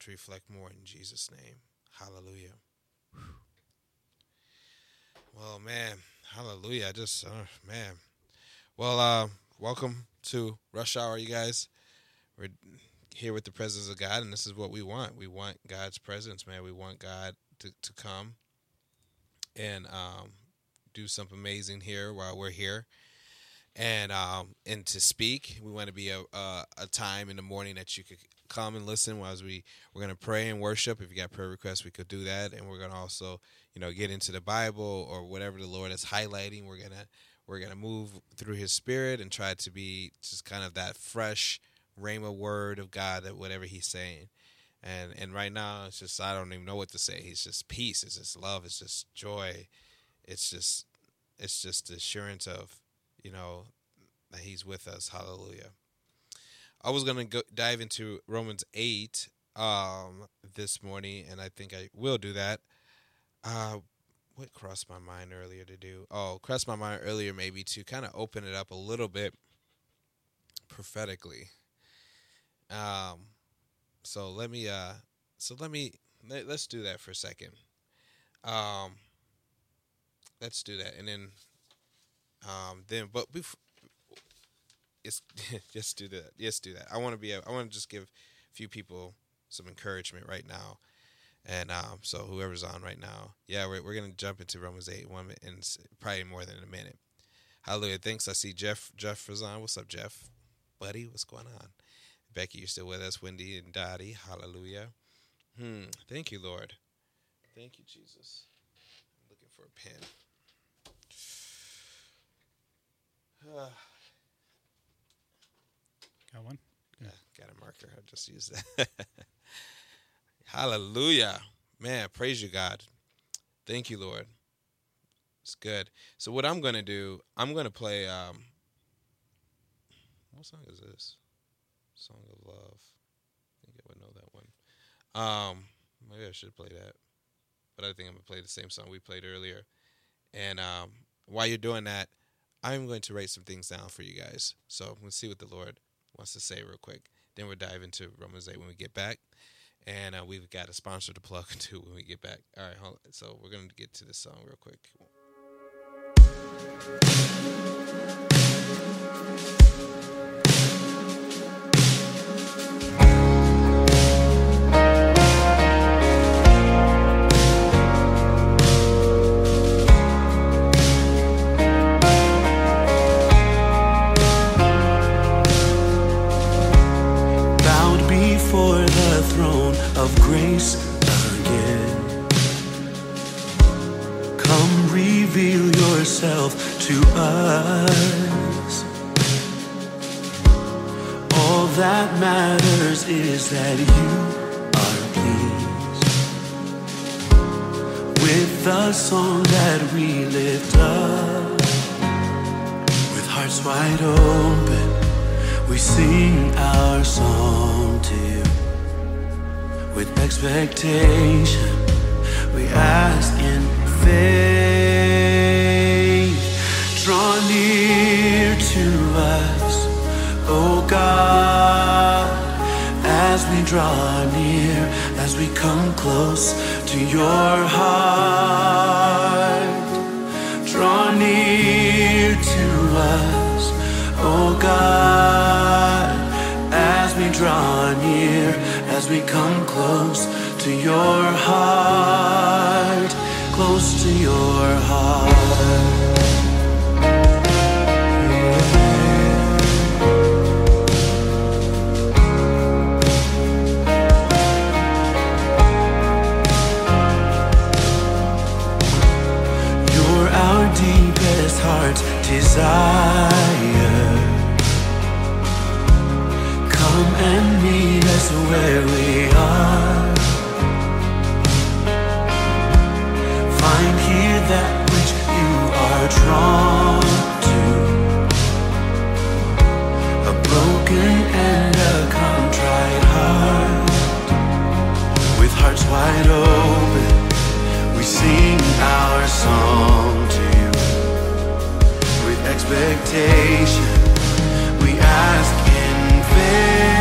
to 0.00 0.10
reflect 0.10 0.50
more 0.50 0.70
in 0.70 0.84
Jesus' 0.84 1.30
name. 1.30 1.56
Hallelujah. 1.98 2.54
Well, 5.34 5.58
man, 5.58 5.96
hallelujah. 6.34 6.88
I 6.88 6.92
just, 6.92 7.26
uh, 7.26 7.46
man. 7.66 7.94
Well, 8.76 8.98
uh, 8.98 9.28
welcome 9.58 10.06
to 10.24 10.58
Rush 10.72 10.96
Hour, 10.96 11.18
you 11.18 11.28
guys. 11.28 11.68
We're 12.38 12.48
here 13.14 13.32
with 13.32 13.44
the 13.44 13.52
presence 13.52 13.88
of 13.88 13.98
God, 13.98 14.22
and 14.22 14.32
this 14.32 14.46
is 14.46 14.54
what 14.54 14.70
we 14.70 14.82
want. 14.82 15.16
We 15.16 15.26
want 15.26 15.58
God's 15.66 15.98
presence, 15.98 16.46
man. 16.46 16.62
We 16.62 16.72
want 16.72 16.98
God 16.98 17.36
to, 17.60 17.72
to 17.82 17.92
come 17.92 18.34
and 19.54 19.86
um, 19.86 20.32
do 20.94 21.06
something 21.06 21.38
amazing 21.38 21.82
here 21.82 22.12
while 22.12 22.36
we're 22.36 22.50
here. 22.50 22.86
And 23.80 24.12
um, 24.12 24.56
and 24.66 24.84
to 24.86 25.00
speak, 25.00 25.58
we 25.64 25.72
want 25.72 25.86
to 25.86 25.92
be 25.94 26.10
a, 26.10 26.20
a, 26.34 26.64
a 26.76 26.86
time 26.86 27.30
in 27.30 27.36
the 27.36 27.42
morning 27.42 27.76
that 27.76 27.96
you 27.96 28.04
could 28.04 28.18
come 28.50 28.76
and 28.76 28.84
listen 28.84 29.22
as 29.22 29.42
we 29.42 29.64
we're 29.94 30.06
to 30.06 30.14
pray 30.14 30.50
and 30.50 30.60
worship. 30.60 31.00
If 31.00 31.08
you 31.10 31.16
got 31.16 31.32
prayer 31.32 31.48
requests, 31.48 31.82
we 31.82 31.90
could 31.90 32.06
do 32.06 32.22
that, 32.24 32.52
and 32.52 32.68
we're 32.68 32.78
to 32.78 32.94
also 32.94 33.40
you 33.74 33.80
know 33.80 33.90
get 33.90 34.10
into 34.10 34.32
the 34.32 34.40
Bible 34.42 35.08
or 35.10 35.24
whatever 35.24 35.58
the 35.58 35.66
Lord 35.66 35.92
is 35.92 36.04
highlighting. 36.04 36.66
We're 36.66 36.76
gonna 36.76 37.06
we're 37.46 37.58
gonna 37.58 37.74
move 37.74 38.10
through 38.36 38.56
His 38.56 38.70
Spirit 38.70 39.18
and 39.18 39.32
try 39.32 39.54
to 39.54 39.70
be 39.70 40.12
just 40.20 40.44
kind 40.44 40.62
of 40.62 40.74
that 40.74 40.98
fresh 40.98 41.58
rhema 41.98 42.36
word 42.36 42.78
of 42.78 42.90
God 42.90 43.22
that 43.22 43.38
whatever 43.38 43.64
He's 43.64 43.86
saying. 43.86 44.28
And 44.82 45.14
and 45.18 45.32
right 45.32 45.50
now 45.50 45.84
it's 45.86 46.00
just 46.00 46.20
I 46.20 46.34
don't 46.34 46.52
even 46.52 46.66
know 46.66 46.76
what 46.76 46.90
to 46.90 46.98
say. 46.98 47.24
It's 47.24 47.44
just 47.44 47.66
peace. 47.66 48.02
It's 48.02 48.18
just 48.18 48.38
love. 48.38 48.66
It's 48.66 48.78
just 48.78 49.06
joy. 49.14 49.68
It's 50.22 50.50
just 50.50 50.84
it's 51.38 51.62
just 51.62 51.88
the 51.88 51.94
assurance 51.94 52.46
of 52.46 52.78
you 53.22 53.30
know 53.30 53.64
that 54.30 54.40
He's 54.40 54.64
with 54.64 54.86
us. 54.88 55.08
Hallelujah. 55.08 55.70
I 56.82 56.90
was 56.90 57.04
gonna 57.04 57.24
go 57.24 57.42
dive 57.52 57.80
into 57.80 58.20
Romans 58.26 58.64
eight 58.74 59.28
um, 59.56 60.26
this 60.54 60.82
morning, 60.82 61.24
and 61.30 61.40
I 61.40 61.48
think 61.48 61.74
I 61.74 61.90
will 61.94 62.18
do 62.18 62.32
that. 62.32 62.60
Uh, 63.44 63.78
what 64.34 64.52
crossed 64.54 64.88
my 64.88 64.98
mind 64.98 65.32
earlier 65.34 65.64
to 65.64 65.76
do? 65.76 66.06
Oh, 66.10 66.38
crossed 66.42 66.66
my 66.66 66.76
mind 66.76 67.02
earlier 67.04 67.34
maybe 67.34 67.62
to 67.64 67.84
kind 67.84 68.04
of 68.06 68.12
open 68.14 68.44
it 68.44 68.54
up 68.54 68.70
a 68.70 68.74
little 68.74 69.08
bit 69.08 69.34
prophetically. 70.68 71.48
Um, 72.70 73.26
so 74.02 74.30
let 74.30 74.50
me 74.50 74.68
uh, 74.68 74.92
so 75.36 75.54
let 75.58 75.70
me 75.70 75.92
let, 76.28 76.46
us 76.46 76.66
do 76.66 76.82
that 76.84 77.00
for 77.00 77.10
a 77.10 77.14
second. 77.14 77.50
Um, 78.44 78.92
let's 80.40 80.62
do 80.62 80.76
that, 80.78 80.94
and 80.98 81.06
then 81.06 81.28
um, 82.46 82.84
then 82.88 83.08
but 83.12 83.30
before 83.32 83.58
it's 85.04 85.22
just 85.72 85.96
do 85.98 86.08
that. 86.08 86.30
Yes, 86.36 86.60
do 86.60 86.74
that. 86.74 86.86
I 86.92 86.98
want 86.98 87.14
to 87.14 87.18
be. 87.18 87.34
I 87.34 87.38
want 87.50 87.70
to 87.70 87.74
just 87.74 87.88
give 87.88 88.04
a 88.04 88.54
few 88.54 88.68
people 88.68 89.14
some 89.48 89.66
encouragement 89.66 90.26
right 90.28 90.46
now, 90.46 90.78
and 91.46 91.70
um, 91.70 91.98
so 92.02 92.18
whoever's 92.18 92.62
on 92.64 92.82
right 92.82 93.00
now, 93.00 93.34
yeah, 93.46 93.66
we're 93.66 93.82
we're 93.82 93.94
gonna 93.94 94.12
jump 94.16 94.40
into 94.40 94.58
Romans 94.58 94.88
eight 94.88 95.10
one 95.10 95.32
in 95.42 95.58
probably 96.00 96.24
more 96.24 96.44
than 96.44 96.56
a 96.62 96.70
minute. 96.70 96.98
Hallelujah. 97.62 97.98
Thanks. 97.98 98.28
I 98.28 98.32
see 98.32 98.52
Jeff. 98.52 98.90
Jeff 98.96 99.28
is 99.28 99.42
on. 99.42 99.60
What's 99.60 99.76
up, 99.76 99.88
Jeff? 99.88 100.28
Buddy, 100.78 101.06
what's 101.06 101.24
going 101.24 101.46
on? 101.46 101.68
Becky, 102.32 102.58
you're 102.58 102.68
still 102.68 102.86
with 102.86 103.02
us. 103.02 103.20
Wendy 103.20 103.58
and 103.58 103.72
Dottie. 103.72 104.16
Hallelujah. 104.26 104.88
Hmm. 105.58 105.84
Thank 106.08 106.32
you, 106.32 106.40
Lord. 106.40 106.74
Thank 107.54 107.78
you, 107.78 107.84
Jesus. 107.86 108.44
I'm 109.18 109.28
looking 109.28 109.48
for 109.54 109.64
a 109.64 109.88
pen. 109.88 110.08
Got 116.32 116.44
one? 116.44 116.58
Yeah, 117.02 117.08
got 117.38 117.48
a 117.50 117.60
marker. 117.60 117.88
I'll 117.96 118.02
just 118.06 118.28
use 118.28 118.50
that. 118.76 118.88
Hallelujah. 120.46 121.40
Man, 121.78 122.08
praise 122.12 122.42
you, 122.42 122.48
God. 122.48 122.84
Thank 123.66 123.90
you, 123.90 123.98
Lord. 123.98 124.26
It's 125.42 125.54
good. 125.54 125.90
So 126.18 126.30
what 126.32 126.44
I'm 126.44 126.60
gonna 126.60 126.82
do, 126.82 127.20
I'm 127.36 127.54
gonna 127.54 127.70
play 127.70 128.06
um 128.08 128.44
what 130.32 130.46
song 130.46 130.60
is 130.72 130.80
this? 130.80 131.16
Song 131.94 132.18
of 132.30 132.46
Love. 132.46 132.80
I 133.62 133.66
think 133.66 133.78
I 133.78 133.88
would 133.88 134.00
know 134.00 134.12
that 134.14 134.32
one. 134.32 134.46
Um 135.14 135.64
maybe 136.10 136.26
I 136.28 136.32
should 136.32 136.54
play 136.54 136.68
that. 136.68 136.94
But 137.76 137.84
I 137.84 137.92
think 137.92 138.08
I'm 138.08 138.14
gonna 138.14 138.24
play 138.24 138.40
the 138.40 138.48
same 138.48 138.70
song 138.70 138.88
we 138.90 138.98
played 138.98 139.24
earlier. 139.24 139.62
And 140.34 140.60
um 140.60 140.90
while 141.26 141.46
you're 141.46 141.58
doing 141.58 141.84
that, 141.84 142.08
I'm 142.62 142.86
going 142.86 143.00
to 143.02 143.14
write 143.14 143.30
some 143.30 143.44
things 143.44 143.68
down 143.68 143.88
for 143.88 144.02
you 144.02 144.20
guys. 144.20 144.54
So 144.68 144.98
let's 145.02 145.16
see 145.16 145.28
what 145.28 145.38
the 145.38 145.46
Lord 145.46 145.80
wants 146.16 146.32
to 146.34 146.40
say 146.40 146.62
real 146.62 146.78
quick. 146.80 147.06
Then 147.36 147.46
we'll 147.46 147.56
dive 147.56 147.82
into 147.82 148.10
Romans 148.18 148.48
8 148.48 148.58
when 148.58 148.68
we 148.68 148.74
get 148.74 148.94
back. 148.94 149.18
And 149.86 150.14
uh, 150.14 150.24
we've 150.26 150.50
got 150.50 150.68
a 150.68 150.74
sponsor 150.74 151.14
to 151.14 151.20
plug 151.20 151.46
into 151.52 151.80
when 151.80 151.94
we 151.94 152.02
get 152.02 152.20
back. 152.20 152.40
All 152.58 152.64
right, 152.64 152.76
so 153.12 153.38
we're 153.42 153.50
going 153.50 153.68
to 153.68 153.74
get 153.74 153.94
to 153.94 154.04
this 154.04 154.18
song 154.18 154.40
real 154.44 154.58
quick. 154.60 154.90
Grace 180.30 180.76
again. 181.26 182.28
Come 184.38 184.74
reveal 184.92 185.64
yourself 185.82 186.52
to 186.86 186.96
us. 187.16 188.74
All 191.40 191.66
that 191.82 192.08
matters 192.20 193.08
is 193.08 193.50
that 193.50 193.76
you 193.92 194.08
are 194.84 195.00
pleased 195.16 196.04
with 198.22 198.64
the 198.64 198.92
song 198.92 199.42
that 199.42 199.80
we 199.92 200.26
lift 200.26 200.76
up. 200.76 201.60
With 203.14 203.26
hearts 203.34 203.64
wide 203.64 204.02
open, 204.02 204.88
we 205.68 205.76
sing 205.76 206.54
our 206.56 207.02
song 207.02 208.00
to 208.02 208.14
you. 208.14 208.69
With 210.00 210.18
expectation, 210.18 211.76
we 212.54 212.64
ask 212.68 213.34
in 213.38 213.62
faith. 214.02 214.24
Draw 217.04 217.34
near 217.46 218.56
to 218.56 218.86
us, 219.14 219.86
oh 220.48 220.86
God, 220.88 222.30
as 223.04 223.46
we 223.50 223.62
draw 223.66 224.24
near, 224.32 224.88
as 225.18 225.36
we 225.36 225.48
come 225.48 225.92
close 225.96 226.54
to 226.86 226.98
your 226.98 227.66
heart. 227.76 228.29
As 239.00 239.08
we 239.08 239.20
come 239.22 239.64
close 239.66 240.26
to 240.62 240.70
your 240.70 241.22
heart, 241.46 243.10
close 243.56 244.02
to 244.02 244.10
your 244.12 244.66
heart. 244.90 245.30
You're 259.94 260.28
our 260.46 260.64
deepest 260.74 261.58
heart's 261.60 262.02
desire. 262.28 263.30
Come 266.80 267.14
and 267.30 267.62
meet 267.62 268.04
us 268.04 268.30
where 268.50 268.89
A 280.30 280.32
broken 280.48 281.16
and 281.52 281.76
a 281.76 281.96
contrite 282.10 283.04
heart. 283.14 283.90
With 285.40 285.52
hearts 285.52 285.84
wide 285.86 286.28
open, 286.28 287.12
we 287.96 288.02
sing 288.02 288.60
our 288.80 289.26
song 289.26 290.28
to 290.36 290.42
you. 290.58 290.70
With 292.26 292.40
expectation, 292.46 293.90
we 294.82 294.90
ask 295.00 295.54
in 295.82 296.22
faith. 296.34 296.99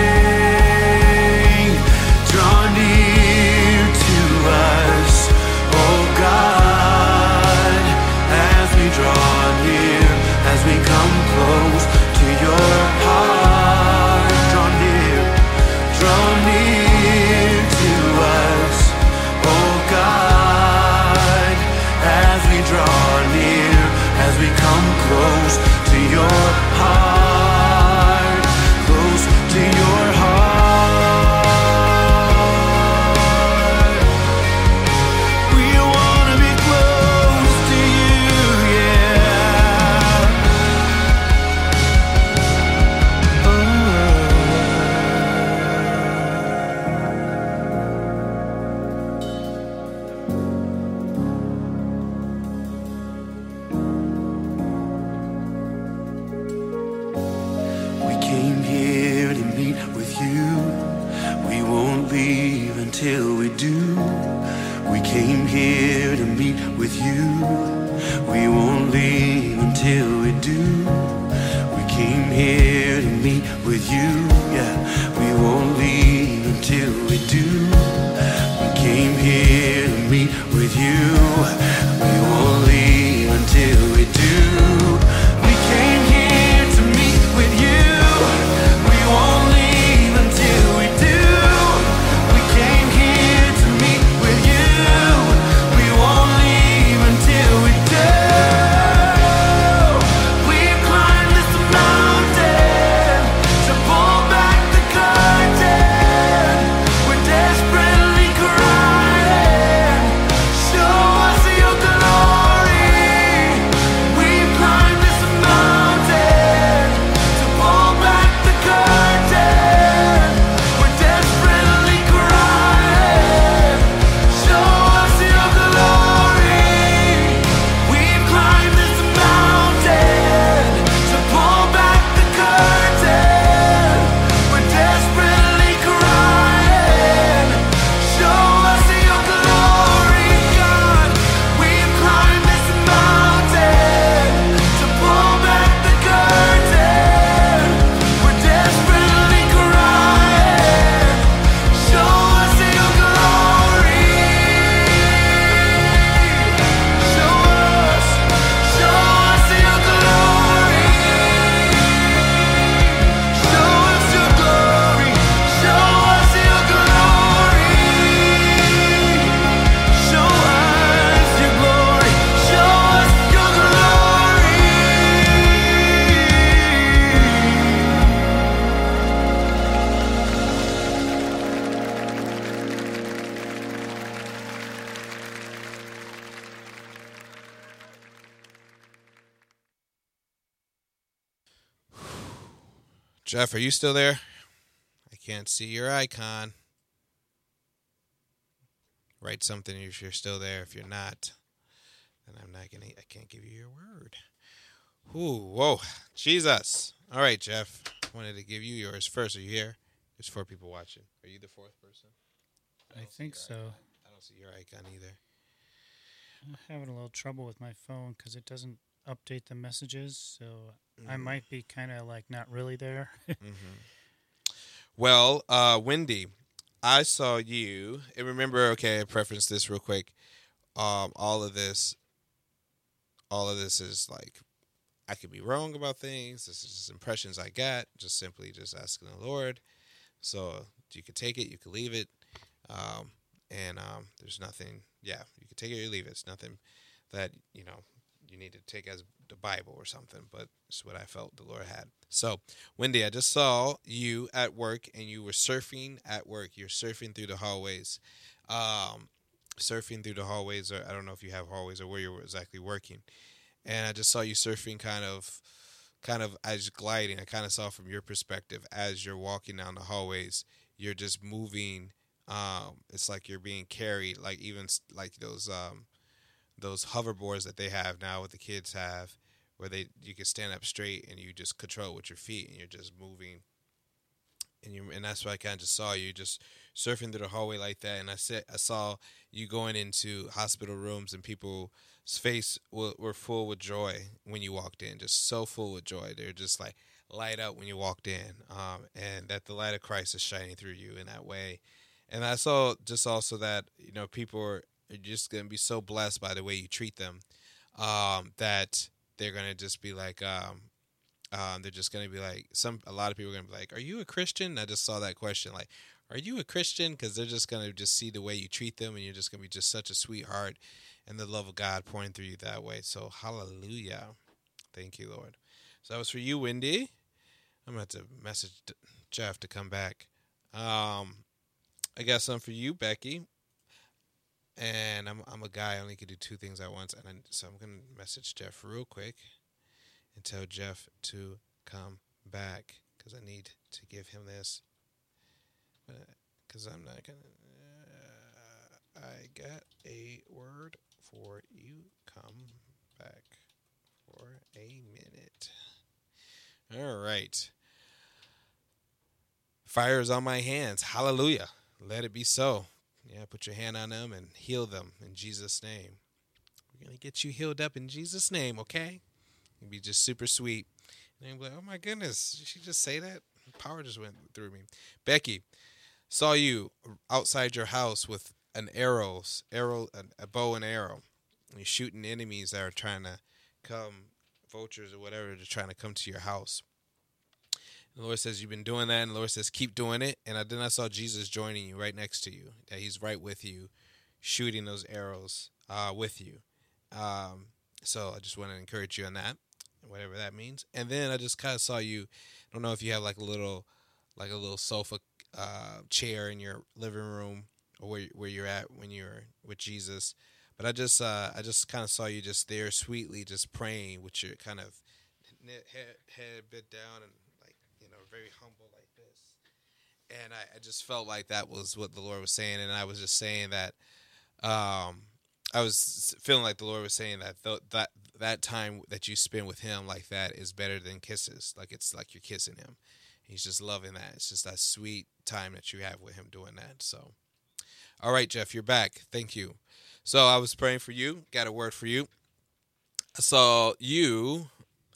Your 12.41 12.71
heart 13.03 14.31
draw 14.51 14.69
near, 14.79 15.23
draw 15.99 16.25
near 16.47 17.51
to 17.81 17.95
us, 18.39 18.77
oh 19.43 19.71
God, 19.91 21.57
as 21.99 22.41
we 22.51 22.59
draw 22.71 23.11
near, 23.35 23.75
as 24.23 24.33
we 24.39 24.47
come 24.55 24.87
close 25.05 25.55
to 25.91 25.97
your 26.15 26.48
Jeff, 193.39 193.53
are 193.53 193.59
you 193.59 193.71
still 193.71 193.93
there? 193.93 194.19
I 195.13 195.15
can't 195.15 195.47
see 195.47 195.67
your 195.67 195.89
icon. 195.89 196.51
Write 199.21 199.45
something 199.45 199.81
if 199.81 200.01
you're 200.01 200.11
still 200.11 200.39
there. 200.39 200.61
If 200.61 200.75
you're 200.75 200.85
not, 200.85 201.31
then 202.27 202.35
I'm 202.43 202.51
not 202.51 202.69
gonna. 202.69 202.87
I 202.87 203.03
can't 203.07 203.29
give 203.29 203.45
you 203.45 203.59
your 203.59 203.69
word. 203.69 204.17
Ooh, 205.15 205.53
whoa, 205.53 205.79
Jesus! 206.13 206.91
All 207.13 207.21
right, 207.21 207.39
Jeff. 207.39 207.81
Wanted 208.13 208.35
to 208.35 208.43
give 208.43 208.61
you 208.61 208.75
yours 208.75 209.07
first. 209.07 209.37
Are 209.37 209.39
you 209.39 209.49
here? 209.49 209.77
There's 210.17 210.27
four 210.27 210.43
people 210.43 210.69
watching. 210.69 211.03
Are 211.23 211.29
you 211.29 211.39
the 211.39 211.47
fourth 211.47 211.79
person? 211.81 212.09
I 212.93 213.05
think 213.05 213.37
so. 213.37 213.55
I 213.55 214.09
don't 214.09 214.21
see 214.21 214.35
your 214.37 214.49
icon 214.49 214.85
either. 214.93 215.13
I'm 216.45 216.57
having 216.67 216.89
a 216.89 216.93
little 216.93 217.07
trouble 217.07 217.45
with 217.45 217.61
my 217.61 217.71
phone 217.71 218.15
because 218.17 218.35
it 218.35 218.45
doesn't 218.45 218.79
update 219.07 219.45
the 219.45 219.55
messages, 219.55 220.17
so 220.17 220.73
I 221.07 221.15
Mm. 221.15 221.21
might 221.21 221.49
be 221.49 221.61
kind 221.63 221.91
of 221.91 222.07
like 222.07 222.25
not 222.29 222.49
really 222.49 222.75
there. 222.75 223.09
Well, 224.97 225.43
uh, 225.47 225.79
Wendy, 225.81 226.27
I 226.83 227.03
saw 227.03 227.37
you. 227.37 228.01
And 228.17 228.27
remember, 228.27 228.65
okay, 228.71 228.99
I 228.99 229.03
preference 229.05 229.45
this 229.45 229.69
real 229.69 229.79
quick. 229.79 230.11
Um, 230.75 231.13
all 231.15 231.41
of 231.43 231.53
this, 231.53 231.95
all 233.31 233.49
of 233.49 233.57
this 233.57 233.79
is 233.79 234.09
like 234.09 234.39
I 235.07 235.15
could 235.15 235.31
be 235.31 235.41
wrong 235.41 235.75
about 235.75 235.97
things. 235.97 236.45
This 236.45 236.63
is 236.63 236.71
just 236.71 236.91
impressions 236.91 237.39
I 237.39 237.49
got. 237.49 237.85
Just 237.97 238.17
simply 238.19 238.51
just 238.51 238.75
asking 238.77 239.07
the 239.09 239.25
Lord. 239.25 239.61
So 240.21 240.65
you 240.91 241.01
could 241.03 241.15
take 241.15 241.37
it, 241.37 241.49
you 241.49 241.57
could 241.57 241.71
leave 241.71 241.93
it, 241.93 242.09
um, 242.69 243.11
and 243.49 243.77
um, 243.79 244.07
there's 244.19 244.39
nothing. 244.39 244.81
Yeah, 245.01 245.21
you 245.39 245.47
could 245.47 245.57
take 245.57 245.71
it 245.71 245.85
or 245.85 245.89
leave 245.89 246.07
it. 246.07 246.11
It's 246.11 246.27
nothing 246.27 246.57
that 247.13 247.31
you 247.53 247.63
know 247.63 247.83
you 248.29 248.37
need 248.37 248.53
to 248.53 248.59
take 248.65 248.87
as 248.87 249.03
the 249.27 249.35
Bible 249.35 249.73
or 249.77 249.85
something, 249.85 250.21
but 250.31 250.47
it's 250.67 250.83
what 250.83 250.95
I 250.95 251.03
felt 251.03 251.35
the 251.35 251.43
Lord 251.43 251.65
had. 251.65 251.85
So, 252.09 252.39
Wendy, 252.77 253.05
I 253.05 253.09
just 253.09 253.31
saw 253.31 253.75
you 253.85 254.29
at 254.33 254.55
work 254.55 254.89
and 254.93 255.03
you 255.03 255.23
were 255.23 255.31
surfing 255.31 255.99
at 256.05 256.27
work. 256.27 256.51
You're 256.55 256.67
surfing 256.67 257.15
through 257.15 257.27
the 257.27 257.37
hallways. 257.37 257.99
Um, 258.49 259.09
surfing 259.59 260.03
through 260.03 260.15
the 260.15 260.23
hallways, 260.23 260.71
or 260.71 260.83
I 260.87 260.93
don't 260.93 261.05
know 261.05 261.11
if 261.11 261.23
you 261.23 261.31
have 261.31 261.47
hallways 261.47 261.81
or 261.81 261.87
where 261.87 261.99
you're 261.99 262.21
exactly 262.21 262.59
working. 262.59 262.99
And 263.65 263.87
I 263.87 263.91
just 263.91 264.11
saw 264.11 264.21
you 264.21 264.33
surfing 264.33 264.79
kind 264.79 265.05
of 265.05 265.39
kind 266.01 266.23
of 266.23 266.35
as 266.43 266.69
gliding. 266.69 267.19
I 267.19 267.25
kind 267.25 267.45
of 267.45 267.51
saw 267.51 267.69
from 267.69 267.87
your 267.87 268.01
perspective 268.01 268.65
as 268.71 269.05
you're 269.05 269.17
walking 269.17 269.57
down 269.57 269.75
the 269.75 269.81
hallways, 269.81 270.45
you're 270.77 270.93
just 270.93 271.23
moving. 271.23 271.91
Um, 272.27 272.81
it's 272.93 273.09
like 273.09 273.27
you're 273.27 273.39
being 273.39 273.65
carried, 273.65 274.17
like 274.17 274.39
even 274.39 274.67
like 274.93 275.15
those 275.19 275.49
um, 275.49 275.85
those 276.59 276.85
hoverboards 276.85 277.45
that 277.45 277.57
they 277.57 277.69
have 277.69 278.01
now, 278.01 278.21
what 278.21 278.31
the 278.31 278.37
kids 278.37 278.73
have, 278.73 279.17
where 279.57 279.69
they 279.69 279.87
you 280.01 280.15
can 280.15 280.25
stand 280.25 280.53
up 280.53 280.65
straight 280.65 281.07
and 281.09 281.19
you 281.19 281.33
just 281.33 281.57
control 281.57 281.93
with 281.93 282.09
your 282.09 282.17
feet 282.17 282.47
and 282.49 282.57
you're 282.57 282.67
just 282.67 282.93
moving. 282.99 283.41
And 284.63 284.73
you 284.73 284.91
and 284.93 285.05
that's 285.05 285.25
why 285.25 285.33
I 285.33 285.37
kind 285.37 285.53
of 285.53 285.59
just 285.59 285.75
saw 285.75 285.93
you 285.93 286.11
just 286.11 286.41
surfing 286.75 287.11
through 287.11 287.21
the 287.21 287.29
hallway 287.29 287.57
like 287.57 287.79
that, 287.79 287.99
and 287.99 288.09
I 288.09 288.15
said 288.15 288.43
I 288.51 288.57
saw 288.57 288.95
you 289.31 289.47
going 289.47 289.75
into 289.75 290.29
hospital 290.29 290.75
rooms 290.75 291.13
and 291.13 291.23
people's 291.23 291.69
face 292.07 292.57
were, 292.71 292.93
were 292.97 293.13
full 293.13 293.47
with 293.47 293.59
joy 293.59 293.95
when 294.25 294.41
you 294.41 294.53
walked 294.53 294.81
in, 294.81 294.99
just 294.99 295.27
so 295.27 295.45
full 295.45 295.73
with 295.73 295.85
joy. 295.85 296.13
They're 296.15 296.33
just 296.33 296.59
like 296.59 296.75
light 297.11 297.39
up 297.39 297.57
when 297.57 297.67
you 297.67 297.77
walked 297.77 298.07
in, 298.07 298.35
um, 298.49 298.85
and 298.95 299.27
that 299.29 299.45
the 299.45 299.53
light 299.53 299.75
of 299.75 299.81
Christ 299.81 300.15
is 300.15 300.21
shining 300.21 300.55
through 300.55 300.71
you 300.71 300.95
in 300.97 301.07
that 301.07 301.25
way. 301.25 301.59
And 302.09 302.25
I 302.25 302.35
saw 302.35 302.75
just 302.83 303.05
also 303.05 303.37
that 303.37 303.65
you 303.77 303.91
know 303.91 304.07
people 304.07 304.41
are 304.41 304.63
just 304.97 305.31
going 305.31 305.43
to 305.43 305.49
be 305.49 305.57
so 305.57 305.81
blessed 305.81 306.19
by 306.19 306.33
the 306.33 306.43
way 306.43 306.55
you 306.55 306.67
treat 306.67 306.95
them 306.95 307.19
um, 307.77 308.31
that 308.37 308.89
they're 309.17 309.31
to 309.45 309.55
just 309.55 309.81
be 309.81 309.93
like 309.93 310.21
um, 310.21 310.61
um, 311.31 311.61
they're 311.61 311.71
just 311.71 311.91
to 312.05 312.11
be 312.11 312.19
like 312.19 312.47
some 312.53 312.81
a 312.87 312.91
lot 312.91 313.11
of 313.11 313.17
people 313.17 313.31
are 313.31 313.35
to 313.45 313.51
be 313.51 313.57
like 313.57 313.73
are 313.73 313.79
you 313.79 313.99
a 313.99 314.05
christian? 314.05 314.57
I 314.57 314.65
just 314.65 314.85
saw 314.85 314.99
that 314.99 315.15
question 315.15 315.53
like 315.53 315.69
are 316.11 316.17
you 316.17 316.39
a 316.39 316.43
christian? 316.43 316.93
Because 316.93 317.15
they're 317.15 317.25
just 317.25 317.47
to 317.67 317.73
just 317.73 317.95
see 317.95 318.09
the 318.09 318.21
way 318.21 318.33
you 318.33 318.47
treat 318.47 318.77
them 318.77 318.95
and 318.95 319.03
you're 319.03 319.13
just 319.13 319.31
to 319.43 319.47
be 319.47 319.49
just 319.49 319.69
such 319.69 319.91
a 319.91 319.95
sweetheart 319.95 320.57
and 321.07 321.19
the 321.19 321.25
love 321.25 321.47
of 321.47 321.55
god 321.55 321.85
pouring 321.85 322.11
through 322.11 322.25
you 322.25 322.37
that 322.37 322.63
way. 322.63 322.79
So 322.81 323.09
hallelujah. 323.21 324.07
Thank 324.73 324.97
you 324.97 325.09
lord. 325.09 325.37
So 325.83 325.93
that 325.93 325.99
was 325.99 326.09
for 326.09 326.19
you 326.19 326.39
wendy. 326.39 326.89
I'm 327.67 327.75
to 327.75 327.79
have 327.79 327.89
to 327.89 328.05
message 328.23 328.51
jeff 329.11 329.39
to 329.41 329.47
come 329.47 329.69
back. 329.69 330.07
Um, 330.53 331.17
i 331.97 332.03
got 332.03 332.21
some 332.21 332.39
for 332.39 332.51
you 332.51 332.73
becky 332.73 333.21
and 334.59 335.07
I'm 335.07 335.23
I'm 335.27 335.41
a 335.41 335.49
guy. 335.49 335.75
I 335.75 335.79
only 335.79 335.95
can 335.95 336.07
do 336.07 336.15
two 336.15 336.37
things 336.37 336.59
at 336.59 336.71
once, 336.71 336.93
and 336.93 337.07
I, 337.07 337.11
so 337.29 337.47
I'm 337.47 337.57
gonna 337.57 337.81
message 337.97 338.35
Jeff 338.35 338.63
real 338.63 338.85
quick 338.85 339.15
and 340.15 340.23
tell 340.23 340.45
Jeff 340.45 340.89
to 341.03 341.39
come 341.65 341.99
back 342.25 342.75
because 342.97 343.13
I 343.13 343.25
need 343.25 343.51
to 343.71 343.85
give 343.87 344.09
him 344.09 344.25
this. 344.25 344.61
Because 346.47 346.67
I'm 346.67 346.83
not 346.83 347.03
gonna. 347.07 347.19
Uh, 348.95 348.99
I 348.99 349.41
got 349.41 349.63
a 349.85 350.21
word 350.29 350.75
for 351.09 351.41
you. 351.49 351.85
Come 352.13 352.35
back 352.99 353.23
for 354.05 354.41
a 354.55 354.81
minute. 354.93 355.49
All 356.77 356.97
right. 356.97 357.49
Fire 359.65 359.99
is 359.99 360.09
on 360.09 360.23
my 360.23 360.41
hands. 360.41 360.81
Hallelujah. 360.81 361.47
Let 361.79 362.03
it 362.03 362.13
be 362.13 362.23
so. 362.23 362.65
Yeah, 363.11 363.25
put 363.27 363.47
your 363.47 363.55
hand 363.55 363.75
on 363.75 363.89
them 363.89 364.13
and 364.13 364.27
heal 364.35 364.67
them 364.67 364.91
in 365.03 365.15
Jesus' 365.15 365.63
name. 365.63 365.97
We're 366.71 366.85
going 366.85 366.97
to 366.97 367.01
get 367.01 367.23
you 367.23 367.31
healed 367.31 367.59
up 367.59 367.75
in 367.75 367.87
Jesus' 367.87 368.31
name, 368.31 368.59
okay? 368.59 369.01
It'd 369.59 369.71
be 369.71 369.79
just 369.79 370.03
super 370.03 370.27
sweet. 370.27 370.67
And 371.19 371.33
I'm 371.33 371.39
like, 371.39 371.51
oh 371.57 371.63
my 371.65 371.77
goodness, 371.77 372.33
did 372.33 372.47
she 372.47 372.59
just 372.59 372.81
say 372.81 372.99
that? 372.99 373.21
Power 373.57 373.81
just 373.81 373.99
went 373.99 374.13
through 374.33 374.51
me. 374.51 374.59
Becky, 375.05 375.41
saw 376.07 376.33
you 376.33 376.71
outside 377.09 377.55
your 377.55 377.65
house 377.65 378.07
with 378.07 378.31
an 378.53 378.69
arrows, 378.75 379.43
arrow, 379.51 379.87
a 380.19 380.27
bow 380.27 380.53
and 380.53 380.63
arrow. 380.63 381.01
You're 381.55 381.65
shooting 381.65 382.05
enemies 382.05 382.51
that 382.51 382.61
are 382.61 382.71
trying 382.71 383.03
to 383.03 383.17
come, 383.63 384.05
vultures 384.51 384.93
or 384.93 384.99
whatever, 384.99 385.35
to 385.35 385.45
trying 385.45 385.69
to 385.69 385.75
come 385.75 385.95
to 385.95 386.11
your 386.11 386.21
house. 386.21 386.61
Lord 387.99 388.19
says 388.19 388.41
you've 388.41 388.49
been 388.49 388.63
doing 388.63 388.87
that, 388.87 389.03
and 389.03 389.13
Lord 389.13 389.29
says 389.29 389.49
keep 389.49 389.75
doing 389.75 390.01
it. 390.01 390.17
And 390.25 390.37
then 390.49 390.59
I 390.59 390.69
saw 390.69 390.87
Jesus 390.87 391.27
joining 391.27 391.67
you 391.67 391.79
right 391.79 391.95
next 391.95 392.21
to 392.21 392.33
you. 392.33 392.51
That 392.69 392.79
He's 392.79 393.01
right 393.01 393.19
with 393.19 393.43
you, 393.43 393.69
shooting 394.19 394.65
those 394.65 394.85
arrows 394.89 395.49
uh, 395.69 395.91
with 395.95 396.21
you. 396.21 396.39
Um, 396.97 397.47
so 397.83 398.13
I 398.15 398.19
just 398.19 398.37
want 398.37 398.51
to 398.51 398.57
encourage 398.57 398.97
you 398.97 399.05
on 399.05 399.13
that, 399.13 399.37
whatever 399.87 400.15
that 400.17 400.33
means. 400.33 400.65
And 400.73 400.89
then 400.89 401.11
I 401.11 401.17
just 401.17 401.37
kind 401.37 401.55
of 401.55 401.61
saw 401.61 401.77
you. 401.77 402.03
I 402.03 402.53
don't 402.53 402.61
know 402.61 402.71
if 402.71 402.81
you 402.81 402.93
have 402.93 403.03
like 403.03 403.17
a 403.17 403.23
little, 403.23 403.65
like 404.17 404.31
a 404.31 404.37
little 404.37 404.57
sofa 404.57 404.99
uh, 405.37 405.79
chair 405.89 406.29
in 406.29 406.39
your 406.39 406.61
living 406.75 407.01
room 407.01 407.43
or 407.79 407.89
where 407.89 408.01
where 408.13 408.29
you're 408.29 408.47
at 408.47 408.71
when 408.71 408.91
you're 408.91 409.23
with 409.45 409.57
Jesus. 409.57 410.15
But 410.57 410.65
I 410.65 410.71
just 410.71 411.01
uh, 411.01 411.31
I 411.35 411.41
just 411.41 411.67
kind 411.67 411.83
of 411.83 411.89
saw 411.89 412.05
you 412.05 412.21
just 412.21 412.49
there 412.49 412.71
sweetly, 412.71 413.23
just 413.23 413.53
praying 413.53 414.03
with 414.03 414.23
your 414.23 414.35
kind 414.35 414.59
of 414.59 414.81
head 415.47 415.95
head 416.17 416.43
bit 416.49 416.69
down 416.69 417.01
and 417.03 417.11
very 418.11 418.29
humble 418.39 418.69
like 418.73 418.89
this. 418.95 419.35
And 420.09 420.33
I, 420.33 420.55
I 420.55 420.59
just 420.59 420.85
felt 420.85 421.07
like 421.07 421.27
that 421.27 421.49
was 421.49 421.77
what 421.77 421.93
the 421.93 422.01
Lord 422.01 422.21
was 422.21 422.31
saying, 422.31 422.59
and 422.59 422.71
I 422.71 422.83
was 422.85 422.99
just 422.99 423.17
saying 423.17 423.51
that. 423.51 423.73
Um, 424.41 425.03
I 425.53 425.61
was 425.61 426.15
feeling 426.21 426.43
like 426.43 426.57
the 426.57 426.65
Lord 426.65 426.83
was 426.83 426.93
saying 426.93 427.19
that 427.19 427.35
th- 427.43 427.61
that 427.71 427.89
that 428.19 428.41
time 428.41 428.81
that 428.89 429.07
you 429.07 429.15
spend 429.15 429.47
with 429.47 429.59
Him 429.59 429.87
like 429.87 430.07
that 430.09 430.33
is 430.33 430.53
better 430.53 430.79
than 430.79 430.99
kisses. 430.99 431.53
Like 431.57 431.71
it's 431.71 431.93
like 431.93 432.13
you're 432.13 432.21
kissing 432.21 432.55
Him. 432.57 432.75
He's 433.23 433.43
just 433.43 433.61
loving 433.61 433.93
that. 433.93 434.13
It's 434.13 434.29
just 434.29 434.45
that 434.45 434.59
sweet 434.59 435.07
time 435.25 435.53
that 435.53 435.73
you 435.73 435.79
have 435.79 436.01
with 436.01 436.15
Him 436.15 436.27
doing 436.31 436.55
that. 436.55 436.81
So, 436.81 437.11
all 438.01 438.13
right, 438.13 438.29
Jeff, 438.29 438.53
you're 438.53 438.63
back. 438.63 439.01
Thank 439.11 439.35
you. 439.35 439.55
So 440.03 440.25
I 440.27 440.37
was 440.37 440.55
praying 440.55 440.79
for 440.79 440.91
you. 440.91 441.23
Got 441.31 441.47
a 441.47 441.51
word 441.51 441.73
for 441.73 441.87
you. 441.87 442.07
I 443.17 443.21
saw 443.21 443.73
you 443.79 444.47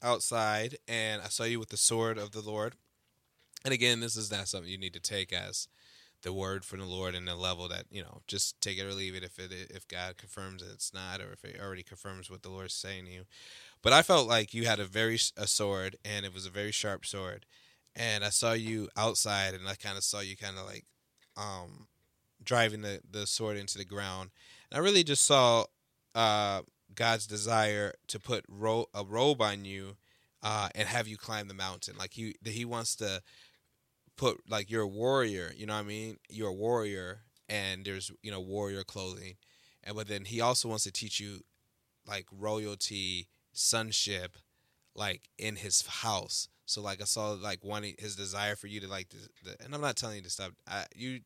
outside, 0.02 0.78
and 0.88 1.22
I 1.22 1.28
saw 1.30 1.44
you 1.44 1.60
with 1.60 1.70
the 1.70 1.78
sword 1.78 2.18
of 2.18 2.32
the 2.32 2.42
Lord. 2.42 2.76
And 3.64 3.74
again, 3.74 4.00
this 4.00 4.16
is 4.16 4.32
not 4.32 4.48
something 4.48 4.70
you 4.70 4.78
need 4.78 4.94
to 4.94 5.00
take 5.00 5.32
as 5.32 5.68
the 6.24 6.34
word 6.34 6.64
from 6.66 6.80
the 6.80 6.86
Lord 6.86 7.16
in 7.16 7.26
the 7.26 7.36
level 7.36 7.68
that 7.68 7.86
you 7.92 8.02
know, 8.02 8.22
just 8.28 8.60
take 8.62 8.78
it 8.78 8.86
or 8.86 8.94
leave 8.94 9.16
it. 9.16 9.24
If 9.24 9.40
it 9.40 9.52
if 9.70 9.88
God 9.88 10.18
confirms 10.18 10.64
that 10.64 10.72
it's 10.72 10.94
not, 10.94 11.22
or 11.22 11.32
if 11.32 11.46
it 11.46 11.60
already 11.62 11.84
confirms 11.84 12.30
what 12.30 12.42
the 12.42 12.50
Lord's 12.50 12.74
saying 12.74 13.06
to 13.06 13.12
you. 13.12 13.24
But 13.82 13.94
I 13.94 14.02
felt 14.02 14.28
like 14.28 14.54
you 14.54 14.66
had 14.66 14.80
a 14.80 14.86
very 14.86 15.20
a 15.38 15.48
sword, 15.48 15.98
and 16.04 16.26
it 16.26 16.34
was 16.34 16.46
a 16.46 16.50
very 16.50 16.72
sharp 16.72 17.06
sword. 17.06 17.46
And 17.96 18.24
I 18.24 18.30
saw 18.30 18.54
you 18.54 18.90
outside, 18.98 19.54
and 19.54 19.68
I 19.68 19.76
kind 19.76 19.98
of 19.98 20.04
saw 20.04 20.22
you 20.22 20.36
kind 20.36 20.58
of 20.58 20.66
like 20.66 20.86
um, 21.38 21.88
driving 22.44 22.82
the 22.82 23.02
the 23.10 23.28
sword 23.28 23.58
into 23.58 23.78
the 23.78 23.86
ground. 23.86 24.32
And 24.72 24.80
I 24.80 24.84
really 24.84 25.04
just 25.04 25.26
saw 25.26 25.66
uh, 26.16 26.62
God's 26.96 27.28
desire 27.28 27.94
to 28.08 28.20
put 28.20 28.46
ro- 28.48 28.90
a 28.94 29.04
robe 29.04 29.42
on 29.42 29.66
you 29.66 29.98
uh, 30.42 30.70
and 30.76 30.88
have 30.88 31.08
you 31.08 31.18
climb 31.18 31.48
the 31.48 31.54
mountain. 31.54 31.96
Like 31.98 32.14
he 32.14 32.36
he 32.44 32.66
wants 32.66 32.96
to 32.98 33.22
put 34.18 34.50
like 34.50 34.70
you're 34.70 34.84
a 34.84 34.88
warrior, 34.88 35.54
you 35.56 35.66
know 35.66 35.74
what 35.74 35.80
I 35.80 35.84
mean? 35.84 36.18
You're 36.30 36.50
a 36.50 36.54
warrior 36.54 37.22
and 37.50 37.86
there's, 37.86 38.12
you 38.22 38.32
know, 38.32 38.40
warrior 38.40 38.84
clothing. 38.84 39.36
And 39.84 39.96
but 39.96 40.08
then 40.08 40.26
he 40.26 40.42
also 40.42 40.70
wants 40.70 40.84
to 40.86 40.92
teach 40.92 41.20
you 41.20 41.42
like 42.08 42.26
royalty, 42.32 43.28
sonship, 43.52 44.38
like 44.96 45.30
in 45.38 45.56
his 45.56 45.86
house. 45.86 46.48
So 46.66 46.82
like 46.82 47.02
I 47.02 47.06
saw 47.06 47.32
like 47.32 47.64
one 47.64 47.84
his 47.98 48.16
desire 48.16 48.56
for 48.56 48.68
you 48.68 48.80
to 48.82 48.88
like 48.88 49.10
the, 49.10 49.28
the 49.44 49.66
and 49.66 49.74
I'm 49.74 49.82
not 49.82 49.96
telling 49.98 50.18
you 50.18 50.24
to 50.24 50.30
stop. 50.30 50.52
I 50.68 50.86
you 50.96 51.20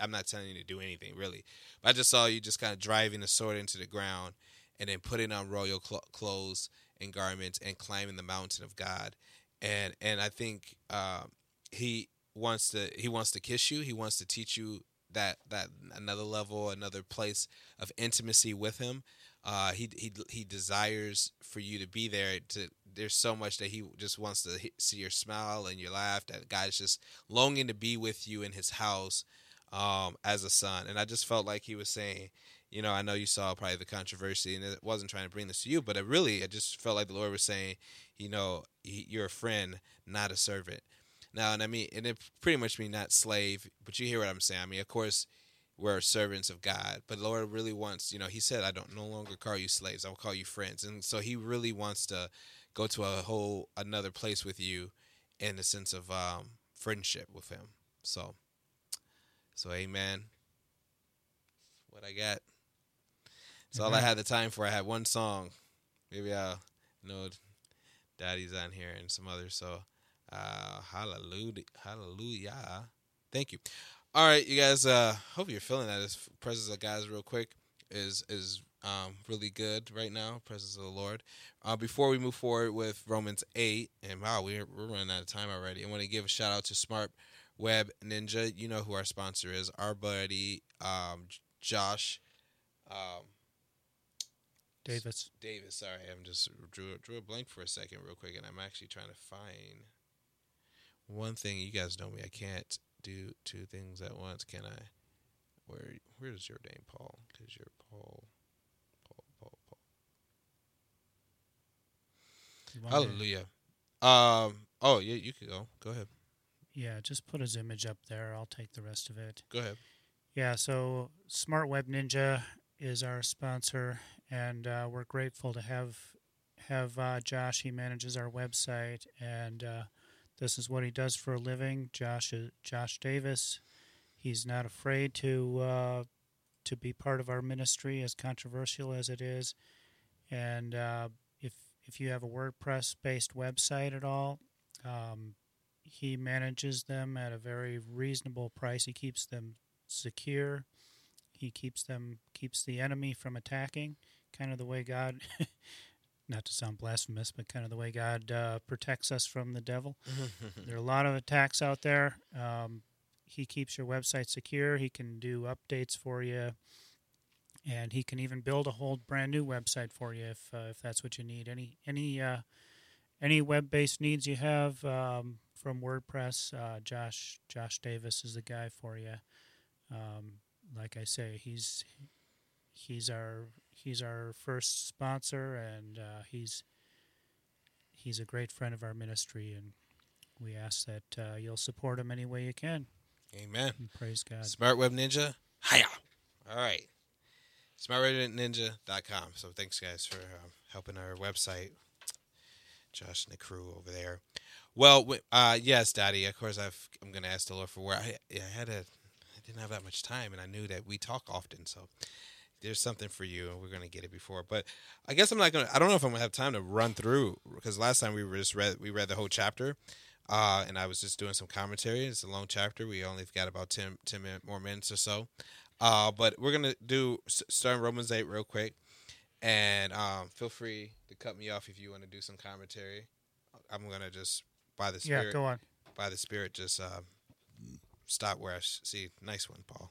I'm 0.00 0.10
not 0.10 0.26
telling 0.26 0.48
you 0.48 0.54
to 0.54 0.64
do 0.64 0.80
anything 0.80 1.14
really. 1.16 1.44
But 1.82 1.90
I 1.90 1.92
just 1.92 2.10
saw 2.10 2.26
you 2.26 2.40
just 2.40 2.60
kind 2.60 2.72
of 2.72 2.78
driving 2.78 3.20
the 3.20 3.28
sword 3.28 3.56
into 3.56 3.78
the 3.78 3.86
ground 3.86 4.34
and 4.78 4.88
then 4.88 4.98
putting 4.98 5.30
on 5.30 5.48
royal 5.48 5.80
cl- 5.80 6.04
clothes 6.12 6.70
and 7.00 7.12
garments 7.12 7.58
and 7.64 7.78
climbing 7.78 8.16
the 8.16 8.22
mountain 8.22 8.64
of 8.64 8.76
God. 8.76 9.14
And 9.62 9.94
and 10.00 10.20
I 10.20 10.28
think 10.28 10.76
uh, 10.88 11.24
he 11.70 12.08
wants 12.40 12.70
to 12.70 12.90
he 12.96 13.08
wants 13.08 13.30
to 13.32 13.40
kiss 13.40 13.70
you. 13.70 13.82
He 13.82 13.92
wants 13.92 14.18
to 14.18 14.26
teach 14.26 14.56
you 14.56 14.84
that 15.12 15.36
that 15.48 15.68
another 15.94 16.22
level, 16.22 16.70
another 16.70 17.02
place 17.02 17.46
of 17.78 17.92
intimacy 17.96 18.54
with 18.54 18.78
him. 18.78 19.02
Uh, 19.44 19.72
he 19.72 19.88
he 19.96 20.12
he 20.28 20.44
desires 20.44 21.32
for 21.42 21.60
you 21.60 21.78
to 21.78 21.86
be 21.86 22.08
there. 22.08 22.40
To 22.50 22.68
there's 22.92 23.14
so 23.14 23.36
much 23.36 23.58
that 23.58 23.68
he 23.68 23.82
just 23.96 24.18
wants 24.18 24.42
to 24.42 24.70
see 24.78 24.98
your 24.98 25.10
smile 25.10 25.66
and 25.66 25.78
your 25.78 25.92
laugh. 25.92 26.26
That 26.26 26.48
God's 26.48 26.78
just 26.78 27.02
longing 27.28 27.68
to 27.68 27.74
be 27.74 27.96
with 27.96 28.26
you 28.28 28.42
in 28.42 28.52
His 28.52 28.70
house 28.70 29.24
um, 29.72 30.16
as 30.24 30.44
a 30.44 30.50
son. 30.50 30.86
And 30.88 30.98
I 30.98 31.04
just 31.04 31.26
felt 31.26 31.46
like 31.46 31.64
He 31.64 31.74
was 31.74 31.88
saying, 31.88 32.30
you 32.70 32.82
know, 32.82 32.92
I 32.92 33.02
know 33.02 33.14
you 33.14 33.26
saw 33.26 33.54
probably 33.54 33.76
the 33.76 33.84
controversy, 33.84 34.54
and 34.54 34.64
it 34.64 34.80
wasn't 34.82 35.10
trying 35.10 35.24
to 35.24 35.30
bring 35.30 35.48
this 35.48 35.62
to 35.62 35.70
you, 35.70 35.80
but 35.80 35.96
it 35.96 36.04
really, 36.04 36.42
I 36.42 36.46
just 36.46 36.80
felt 36.80 36.96
like 36.96 37.08
the 37.08 37.14
Lord 37.14 37.32
was 37.32 37.42
saying 37.42 37.76
you 38.20 38.28
know 38.28 38.64
you're 38.84 39.24
a 39.24 39.30
friend, 39.30 39.80
not 40.06 40.30
a 40.30 40.36
servant. 40.36 40.82
Now, 41.32 41.52
and 41.52 41.62
I 41.62 41.66
mean, 41.66 41.88
and 41.94 42.06
it 42.06 42.18
pretty 42.40 42.56
much 42.56 42.78
mean 42.78 42.90
not 42.90 43.12
slave, 43.12 43.70
but 43.84 43.98
you 43.98 44.06
hear 44.06 44.18
what 44.18 44.28
I'm 44.28 44.40
saying. 44.40 44.62
I 44.62 44.66
mean, 44.66 44.80
of 44.80 44.88
course, 44.88 45.26
we're 45.78 46.00
servants 46.00 46.50
of 46.50 46.60
God, 46.60 47.02
but 47.06 47.18
Lord 47.18 47.50
really 47.50 47.72
wants, 47.72 48.12
you 48.12 48.18
know, 48.18 48.26
He 48.26 48.40
said, 48.40 48.64
"I 48.64 48.70
don't 48.70 48.94
no 48.94 49.06
longer 49.06 49.36
call 49.36 49.56
you 49.56 49.68
slaves; 49.68 50.04
I 50.04 50.08
will 50.08 50.16
call 50.16 50.34
you 50.34 50.44
friends." 50.44 50.84
And 50.84 51.04
so 51.04 51.20
He 51.20 51.36
really 51.36 51.72
wants 51.72 52.04
to 52.06 52.28
go 52.74 52.86
to 52.88 53.04
a 53.04 53.22
whole 53.22 53.68
another 53.76 54.10
place 54.10 54.44
with 54.44 54.60
you, 54.60 54.90
in 55.38 55.56
the 55.56 55.62
sense 55.62 55.92
of 55.92 56.10
um, 56.10 56.50
friendship 56.74 57.28
with 57.32 57.48
Him. 57.48 57.70
So, 58.02 58.34
so 59.54 59.72
Amen. 59.72 60.24
What 61.90 62.04
I 62.04 62.12
got. 62.12 62.38
That's 63.72 63.80
all 63.80 63.94
I 63.94 64.00
had 64.00 64.16
the 64.16 64.24
time 64.24 64.50
for. 64.50 64.66
I 64.66 64.70
had 64.70 64.84
one 64.84 65.04
song. 65.04 65.50
Maybe 66.10 66.32
I'll 66.32 66.60
know 67.04 67.28
Daddy's 68.18 68.52
on 68.52 68.72
here 68.72 68.90
and 68.98 69.10
some 69.10 69.28
others. 69.28 69.54
So, 69.54 69.80
uh, 70.32 70.80
hallelujah, 70.92 71.64
hallelujah. 71.82 72.88
Thank 73.32 73.52
you. 73.52 73.58
All 74.14 74.26
right, 74.26 74.46
you 74.46 74.60
guys. 74.60 74.86
Uh, 74.86 75.14
hope 75.34 75.50
you're 75.50 75.60
feeling 75.60 75.86
that. 75.86 76.00
This 76.00 76.28
presence 76.40 76.72
of 76.72 76.80
God 76.80 77.00
is 77.00 77.08
real 77.08 77.22
quick 77.22 77.54
is 77.90 78.24
is 78.28 78.62
um 78.82 79.16
really 79.28 79.50
good 79.50 79.90
right 79.94 80.12
now. 80.12 80.40
Presence 80.44 80.76
of 80.76 80.82
the 80.82 80.88
Lord. 80.88 81.22
Uh, 81.64 81.76
before 81.76 82.08
we 82.08 82.18
move 82.18 82.34
forward 82.34 82.72
with 82.72 83.02
Romans 83.06 83.44
eight, 83.54 83.90
and 84.02 84.20
wow, 84.20 84.42
we're 84.42 84.64
we're 84.64 84.86
running 84.86 85.10
out 85.10 85.20
of 85.20 85.26
time 85.26 85.50
already. 85.50 85.84
I 85.84 85.88
want 85.88 86.02
to 86.02 86.08
give 86.08 86.24
a 86.24 86.28
shout 86.28 86.52
out 86.52 86.64
to 86.64 86.74
Smart 86.74 87.10
Web 87.58 87.90
Ninja. 88.04 88.52
You 88.56 88.68
know 88.68 88.82
who 88.82 88.94
our 88.94 89.04
sponsor 89.04 89.52
is. 89.52 89.70
Our 89.78 89.94
buddy 89.94 90.62
um, 90.80 91.26
Josh. 91.60 92.20
Um, 92.90 93.26
Davis. 94.84 95.30
Davis. 95.40 95.76
Sorry, 95.76 96.00
I'm 96.10 96.24
just 96.24 96.48
drew 96.70 96.96
drew 96.98 97.18
a 97.18 97.22
blank 97.22 97.48
for 97.48 97.62
a 97.62 97.68
second, 97.68 97.98
real 98.04 98.14
quick, 98.14 98.34
and 98.36 98.46
I'm 98.46 98.58
actually 98.58 98.88
trying 98.88 99.08
to 99.08 99.14
find 99.14 99.84
one 101.10 101.34
thing. 101.34 101.58
You 101.58 101.70
guys 101.72 101.98
know 101.98 102.10
me; 102.10 102.22
I 102.24 102.28
can't 102.28 102.78
do 103.02 103.32
two 103.44 103.64
things 103.66 104.00
at 104.00 104.16
once, 104.16 104.44
can 104.44 104.64
I? 104.64 104.78
Where 105.66 105.94
Where's 106.18 106.48
your 106.48 106.58
name, 106.64 106.82
Paul? 106.86 107.18
Because 107.28 107.56
you're 107.56 107.66
Paul. 107.90 108.24
Paul. 109.08 109.24
Paul. 109.40 109.58
Paul. 109.68 109.78
Me 112.74 112.80
to- 112.82 112.88
Hallelujah. 112.88 113.44
Um. 114.02 114.66
Oh, 114.82 114.98
yeah. 115.00 115.14
You 115.14 115.32
could 115.32 115.48
go. 115.48 115.66
Go 115.80 115.90
ahead. 115.90 116.08
Yeah, 116.72 117.00
just 117.02 117.26
put 117.26 117.40
his 117.40 117.56
image 117.56 117.84
up 117.84 117.98
there. 118.08 118.32
I'll 118.34 118.46
take 118.46 118.72
the 118.72 118.82
rest 118.82 119.10
of 119.10 119.18
it. 119.18 119.42
Go 119.52 119.58
ahead. 119.58 119.76
Yeah, 120.34 120.54
so 120.54 121.10
Smart 121.26 121.68
Web 121.68 121.88
Ninja 121.88 122.42
is 122.78 123.02
our 123.02 123.22
sponsor, 123.22 124.00
and 124.30 124.66
uh, 124.66 124.88
we're 124.90 125.04
grateful 125.04 125.52
to 125.52 125.60
have 125.60 125.98
have 126.68 126.98
uh, 126.98 127.20
Josh. 127.20 127.62
He 127.62 127.70
manages 127.72 128.16
our 128.16 128.30
website, 128.30 129.06
and 129.20 129.64
uh, 129.64 129.82
this 130.40 130.58
is 130.58 130.68
what 130.70 130.82
he 130.82 130.90
does 130.90 131.14
for 131.14 131.34
a 131.34 131.38
living. 131.38 131.90
Josh 131.92 132.32
Josh 132.62 132.98
Davis. 132.98 133.60
He's 134.16 134.44
not 134.46 134.66
afraid 134.66 135.14
to 135.14 135.60
uh, 135.60 136.04
to 136.64 136.76
be 136.76 136.92
part 136.92 137.20
of 137.20 137.28
our 137.28 137.42
ministry, 137.42 138.02
as 138.02 138.14
controversial 138.14 138.92
as 138.92 139.08
it 139.08 139.20
is. 139.20 139.54
And 140.30 140.74
uh, 140.74 141.08
if 141.40 141.52
if 141.84 142.00
you 142.00 142.08
have 142.10 142.22
a 142.22 142.28
WordPress 142.28 142.96
based 143.02 143.36
website 143.36 143.94
at 143.94 144.04
all, 144.04 144.40
um, 144.84 145.34
he 145.82 146.16
manages 146.16 146.84
them 146.84 147.16
at 147.16 147.32
a 147.32 147.38
very 147.38 147.78
reasonable 147.78 148.50
price. 148.50 148.84
He 148.84 148.92
keeps 148.92 149.26
them 149.26 149.56
secure. 149.86 150.64
He 151.38 151.50
keeps 151.50 151.82
them 151.82 152.18
keeps 152.34 152.62
the 152.62 152.80
enemy 152.80 153.12
from 153.12 153.36
attacking, 153.36 153.96
kind 154.36 154.52
of 154.52 154.58
the 154.58 154.64
way 154.64 154.82
God, 154.82 155.16
not 156.30 156.44
to 156.46 156.54
sound 156.54 156.78
blasphemous, 156.78 157.32
but 157.32 157.48
kind 157.48 157.64
of 157.64 157.70
the 157.70 157.76
way 157.76 157.90
God 157.90 158.30
uh, 158.30 158.60
protects 158.66 159.10
us 159.10 159.26
from 159.26 159.52
the 159.52 159.60
devil. 159.60 159.96
there 160.66 160.76
are 160.76 160.78
a 160.78 160.82
lot 160.82 161.04
of 161.04 161.14
attacks 161.14 161.60
out 161.60 161.82
there. 161.82 162.18
Um, 162.38 162.82
he 163.26 163.44
keeps 163.44 163.76
your 163.76 163.86
website 163.86 164.28
secure. 164.28 164.76
He 164.76 164.88
can 164.88 165.18
do 165.18 165.42
updates 165.42 165.96
for 165.98 166.22
you, 166.22 166.52
and 167.68 167.92
he 167.92 168.02
can 168.02 168.18
even 168.18 168.40
build 168.40 168.66
a 168.66 168.72
whole 168.72 168.96
brand 168.96 169.32
new 169.32 169.44
website 169.44 169.92
for 169.92 170.14
you 170.14 170.24
if 170.26 170.48
uh, 170.54 170.68
if 170.70 170.80
that's 170.80 171.02
what 171.02 171.18
you 171.18 171.24
need. 171.24 171.48
Any 171.48 171.78
any 171.86 172.20
uh, 172.20 172.38
any 173.20 173.42
web 173.42 173.70
based 173.70 174.00
needs 174.00 174.26
you 174.26 174.36
have 174.36 174.84
um, 174.84 175.38
from 175.54 175.80
WordPress, 175.80 176.54
uh, 176.54 176.80
Josh 176.80 177.40
Josh 177.48 177.78
Davis 177.80 178.24
is 178.24 178.34
the 178.34 178.42
guy 178.42 178.68
for 178.68 178.96
you. 178.96 179.14
Um, 179.90 180.34
like 180.76 180.96
I 180.96 181.04
say, 181.04 181.40
he's 181.42 181.84
he's 182.86 183.10
our 183.10 183.48
he's 183.72 184.02
our 184.02 184.32
first 184.44 184.88
sponsor, 184.88 185.54
and 185.54 185.98
uh, 185.98 186.22
he's 186.30 186.62
he's 187.92 188.18
a 188.18 188.24
great 188.24 188.52
friend 188.52 188.74
of 188.74 188.82
our 188.82 188.94
ministry, 188.94 189.52
and 189.52 189.72
we 190.40 190.56
ask 190.56 190.86
that 190.86 191.18
uh, 191.18 191.36
you'll 191.36 191.56
support 191.56 191.98
him 191.98 192.10
any 192.10 192.24
way 192.24 192.44
you 192.44 192.54
can. 192.54 192.86
Amen. 193.36 193.72
And 193.78 193.90
praise 193.90 194.24
God. 194.24 194.46
Smart 194.46 194.78
Web 194.78 194.92
Ninja. 194.92 195.34
Hiya. 195.70 195.84
All 196.50 196.56
right. 196.56 196.86
SmartWebNinja.com. 197.78 199.30
So 199.34 199.48
thanks, 199.54 199.80
guys, 199.80 200.04
for 200.04 200.16
um, 200.18 200.50
helping 200.72 200.98
our 200.98 201.14
website. 201.14 201.70
Josh 202.92 203.24
and 203.24 203.32
the 203.32 203.38
crew 203.38 203.72
over 203.78 203.90
there. 203.90 204.20
Well, 204.74 205.14
uh, 205.30 205.58
yes, 205.62 205.92
Daddy. 205.92 206.26
Of 206.26 206.36
course, 206.36 206.58
I've, 206.58 206.88
I'm 207.00 207.12
going 207.12 207.22
to 207.22 207.28
ask 207.28 207.46
the 207.46 207.54
Lord 207.54 207.70
for 207.70 207.80
where 207.80 207.96
I, 207.96 208.16
I 208.34 208.58
had 208.58 208.68
a, 208.68 208.80
I 208.80 209.40
didn't 209.46 209.60
have 209.60 209.70
that 209.70 209.84
much 209.84 210.02
time, 210.02 210.32
and 210.32 210.40
I 210.40 210.46
knew 210.46 210.66
that 210.66 210.86
we 210.86 210.98
talk 210.98 211.22
often, 211.28 211.66
so 211.66 211.88
there's 212.62 212.80
something 212.80 213.08
for 213.08 213.24
you, 213.24 213.50
and 213.50 213.60
we're 213.60 213.68
going 213.68 213.82
to 213.82 213.88
get 213.88 214.04
it 214.04 214.10
before. 214.12 214.44
But 214.46 214.64
I 215.08 215.14
guess 215.14 215.32
I'm 215.32 215.38
not 215.38 215.52
going 215.52 215.66
to. 215.66 215.74
I 215.74 215.78
don't 215.78 215.88
know 215.88 215.94
if 215.94 216.02
I'm 216.04 216.10
going 216.10 216.18
to 216.18 216.22
have 216.22 216.32
time 216.32 216.52
to 216.54 216.60
run 216.60 216.94
through 216.94 217.38
because 217.54 217.78
last 217.78 218.00
time 218.00 218.14
we 218.14 218.24
were 218.24 218.36
just 218.36 218.54
read 218.54 218.76
we 218.80 218.90
read 218.90 219.08
the 219.08 219.14
whole 219.14 219.28
chapter, 219.28 219.76
uh, 220.28 220.64
and 220.68 220.78
I 220.78 220.86
was 220.86 221.00
just 221.00 221.18
doing 221.18 221.32
some 221.34 221.46
commentary. 221.48 222.04
It's 222.06 222.22
a 222.22 222.28
long 222.28 222.46
chapter. 222.48 222.86
We 222.86 223.04
only 223.04 223.24
got 223.34 223.48
about 223.48 223.70
10, 223.70 223.98
10 224.04 224.22
minute, 224.22 224.46
more 224.46 224.60
minutes 224.60 224.90
or 224.92 224.96
so. 224.96 225.28
Uh, 225.80 226.10
but 226.12 226.38
we're 226.38 226.52
gonna 226.52 226.74
do 226.84 227.18
s- 227.26 227.42
start 227.48 227.76
in 227.76 227.82
Romans 227.82 228.12
eight 228.12 228.26
real 228.26 228.44
quick, 228.44 228.74
and 229.40 229.92
um, 229.94 230.28
feel 230.34 230.50
free 230.50 230.92
to 231.08 231.14
cut 231.16 231.38
me 231.38 231.48
off 231.48 231.68
if 231.68 231.80
you 231.80 231.90
want 231.90 232.02
to 232.02 232.08
do 232.08 232.20
some 232.20 232.36
commentary. 232.36 233.06
I'm 233.70 233.88
gonna 233.88 234.10
just 234.10 234.42
by 234.76 234.90
the 234.90 235.00
spirit. 235.00 235.26
Yeah, 235.26 235.32
go 235.32 235.44
on. 235.44 235.58
by 235.96 236.10
the 236.10 236.16
spirit, 236.18 236.52
just 236.52 236.78
uh, 236.80 237.00
stop 238.06 238.38
where 238.38 238.54
I 238.54 238.58
see. 238.60 239.08
Nice 239.22 239.48
one, 239.48 239.60
Paul. 239.66 239.90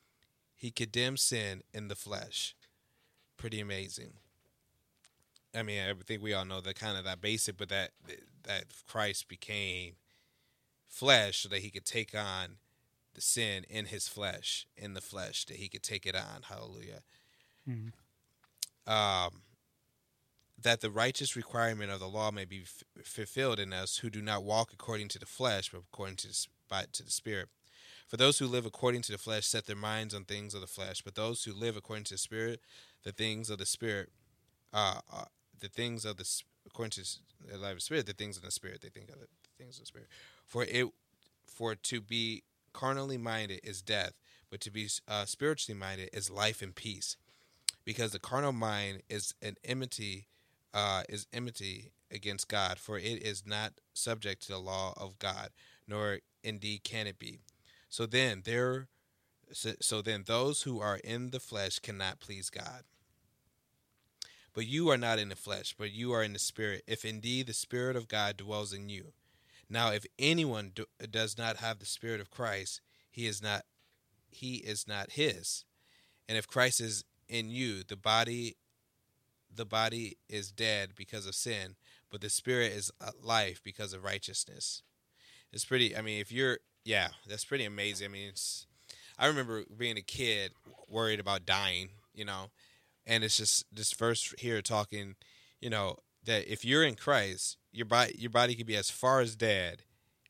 He 0.61 0.69
condemned 0.69 1.19
sin 1.19 1.63
in 1.73 1.87
the 1.87 1.95
flesh. 1.95 2.55
Pretty 3.35 3.59
amazing. 3.59 4.13
I 5.55 5.63
mean, 5.63 5.81
I 5.81 5.91
think 6.05 6.21
we 6.21 6.35
all 6.35 6.45
know 6.45 6.61
the 6.61 6.75
kind 6.75 6.99
of 6.99 7.03
that 7.05 7.19
basic, 7.19 7.57
but 7.57 7.69
that 7.69 7.93
that 8.43 8.65
Christ 8.87 9.27
became 9.27 9.95
flesh 10.87 11.39
so 11.39 11.49
that 11.49 11.61
he 11.61 11.71
could 11.71 11.83
take 11.85 12.13
on 12.15 12.57
the 13.15 13.21
sin 13.21 13.65
in 13.71 13.85
his 13.85 14.07
flesh, 14.07 14.67
in 14.77 14.93
the 14.93 15.01
flesh, 15.01 15.45
that 15.45 15.57
he 15.57 15.67
could 15.67 15.81
take 15.81 16.05
it 16.05 16.15
on. 16.15 16.43
Hallelujah. 16.43 17.01
Mhm. 17.67 17.91
Um, 18.85 19.41
that 20.59 20.81
the 20.81 20.91
righteous 20.91 21.35
requirement 21.35 21.89
of 21.91 21.99
the 21.99 22.07
law 22.07 22.29
may 22.29 22.45
be 22.45 22.61
f- 22.61 22.83
fulfilled 23.03 23.59
in 23.59 23.73
us 23.73 23.97
who 23.97 24.11
do 24.11 24.21
not 24.21 24.43
walk 24.43 24.71
according 24.71 25.07
to 25.07 25.17
the 25.17 25.25
flesh, 25.25 25.71
but 25.71 25.81
according 25.91 26.17
to 26.17 26.27
the, 26.27 26.47
by, 26.69 26.85
to 26.91 27.01
the 27.01 27.09
Spirit. 27.09 27.49
For 28.11 28.17
those 28.17 28.39
who 28.39 28.45
live 28.45 28.65
according 28.65 29.03
to 29.03 29.13
the 29.13 29.17
flesh 29.17 29.45
set 29.47 29.67
their 29.67 29.75
minds 29.77 30.13
on 30.13 30.25
things 30.25 30.53
of 30.53 30.59
the 30.59 30.67
flesh, 30.67 31.01
but 31.01 31.15
those 31.15 31.45
who 31.45 31.53
live 31.53 31.77
according 31.77 32.03
to 32.03 32.15
the 32.15 32.17
Spirit, 32.17 32.59
the 33.05 33.13
things 33.13 33.49
of 33.49 33.57
the 33.57 33.65
Spirit, 33.65 34.09
uh, 34.73 34.99
uh 35.09 35.23
the 35.61 35.69
things 35.69 36.03
of 36.03 36.17
the 36.17 36.29
according 36.67 36.91
to 36.91 37.05
the 37.49 37.57
life 37.57 37.75
of 37.77 37.81
Spirit, 37.81 38.07
the 38.07 38.11
things 38.11 38.35
of 38.35 38.43
the 38.43 38.51
Spirit, 38.51 38.81
they 38.81 38.89
think 38.89 39.07
of 39.07 39.15
the 39.21 39.27
things 39.57 39.77
of 39.77 39.83
the 39.83 39.85
Spirit. 39.85 40.09
For 40.45 40.65
it, 40.65 40.87
for 41.45 41.73
to 41.73 42.01
be 42.01 42.43
carnally 42.73 43.17
minded 43.17 43.61
is 43.63 43.81
death, 43.81 44.11
but 44.49 44.59
to 44.59 44.71
be 44.71 44.89
uh, 45.07 45.23
spiritually 45.23 45.79
minded 45.79 46.09
is 46.11 46.29
life 46.29 46.61
and 46.61 46.75
peace. 46.75 47.15
Because 47.85 48.11
the 48.11 48.19
carnal 48.19 48.51
mind 48.51 49.03
is 49.07 49.35
an 49.41 49.55
enmity, 49.63 50.27
uh, 50.73 51.03
is 51.07 51.27
enmity 51.31 51.93
against 52.11 52.49
God, 52.49 52.77
for 52.77 52.97
it 52.97 53.23
is 53.23 53.43
not 53.45 53.71
subject 53.93 54.41
to 54.41 54.51
the 54.51 54.59
law 54.59 54.93
of 54.97 55.17
God, 55.17 55.51
nor 55.87 56.19
indeed 56.43 56.83
can 56.83 57.07
it 57.07 57.17
be. 57.17 57.39
So 57.91 58.05
then 58.05 58.43
there, 58.45 58.87
so, 59.51 59.73
so 59.81 60.01
then 60.01 60.23
those 60.25 60.61
who 60.61 60.79
are 60.79 61.01
in 61.03 61.31
the 61.31 61.41
flesh 61.41 61.77
cannot 61.79 62.21
please 62.21 62.49
God. 62.49 62.83
But 64.53 64.65
you 64.65 64.89
are 64.89 64.97
not 64.97 65.19
in 65.19 65.27
the 65.27 65.35
flesh, 65.35 65.75
but 65.77 65.91
you 65.91 66.13
are 66.13 66.23
in 66.23 66.31
the 66.31 66.39
spirit, 66.39 66.83
if 66.87 67.03
indeed 67.03 67.47
the 67.47 67.53
spirit 67.53 67.97
of 67.97 68.07
God 68.07 68.37
dwells 68.37 68.71
in 68.71 68.87
you. 68.87 69.11
Now, 69.69 69.91
if 69.91 70.05
anyone 70.17 70.71
do, 70.73 70.85
does 71.09 71.37
not 71.37 71.57
have 71.57 71.79
the 71.79 71.85
Spirit 71.85 72.19
of 72.19 72.29
Christ, 72.29 72.81
he 73.09 73.27
is 73.27 73.41
not 73.41 73.63
he 74.29 74.55
is 74.55 74.87
not 74.87 75.11
his. 75.11 75.65
And 76.29 76.37
if 76.37 76.47
Christ 76.47 76.79
is 76.79 77.03
in 77.27 77.49
you, 77.49 77.83
the 77.83 77.97
body 77.97 78.55
the 79.53 79.65
body 79.65 80.17
is 80.29 80.49
dead 80.51 80.91
because 80.95 81.25
of 81.25 81.35
sin, 81.35 81.75
but 82.09 82.21
the 82.21 82.29
spirit 82.29 82.71
is 82.71 82.89
uh, 83.01 83.11
life 83.21 83.61
because 83.63 83.91
of 83.91 84.03
righteousness. 84.03 84.81
It's 85.51 85.65
pretty 85.65 85.95
I 85.95 86.01
mean, 86.01 86.21
if 86.21 86.31
you're 86.31 86.59
yeah, 86.83 87.09
that's 87.27 87.45
pretty 87.45 87.65
amazing. 87.65 88.07
I 88.07 88.11
mean, 88.11 88.29
it's 88.29 88.65
I 89.17 89.27
remember 89.27 89.63
being 89.77 89.97
a 89.97 90.01
kid 90.01 90.53
worried 90.87 91.19
about 91.19 91.45
dying, 91.45 91.89
you 92.13 92.25
know, 92.25 92.49
and 93.05 93.23
it's 93.23 93.37
just 93.37 93.65
this 93.73 93.93
verse 93.93 94.33
here 94.39 94.61
talking, 94.61 95.15
you 95.59 95.69
know, 95.69 95.97
that 96.25 96.51
if 96.51 96.65
you're 96.65 96.83
in 96.83 96.95
Christ, 96.95 97.57
your 97.71 97.85
body 97.85 98.15
your 98.17 98.31
body 98.31 98.55
could 98.55 98.67
be 98.67 98.75
as 98.75 98.89
far 98.89 99.21
as 99.21 99.35
dead, 99.35 99.83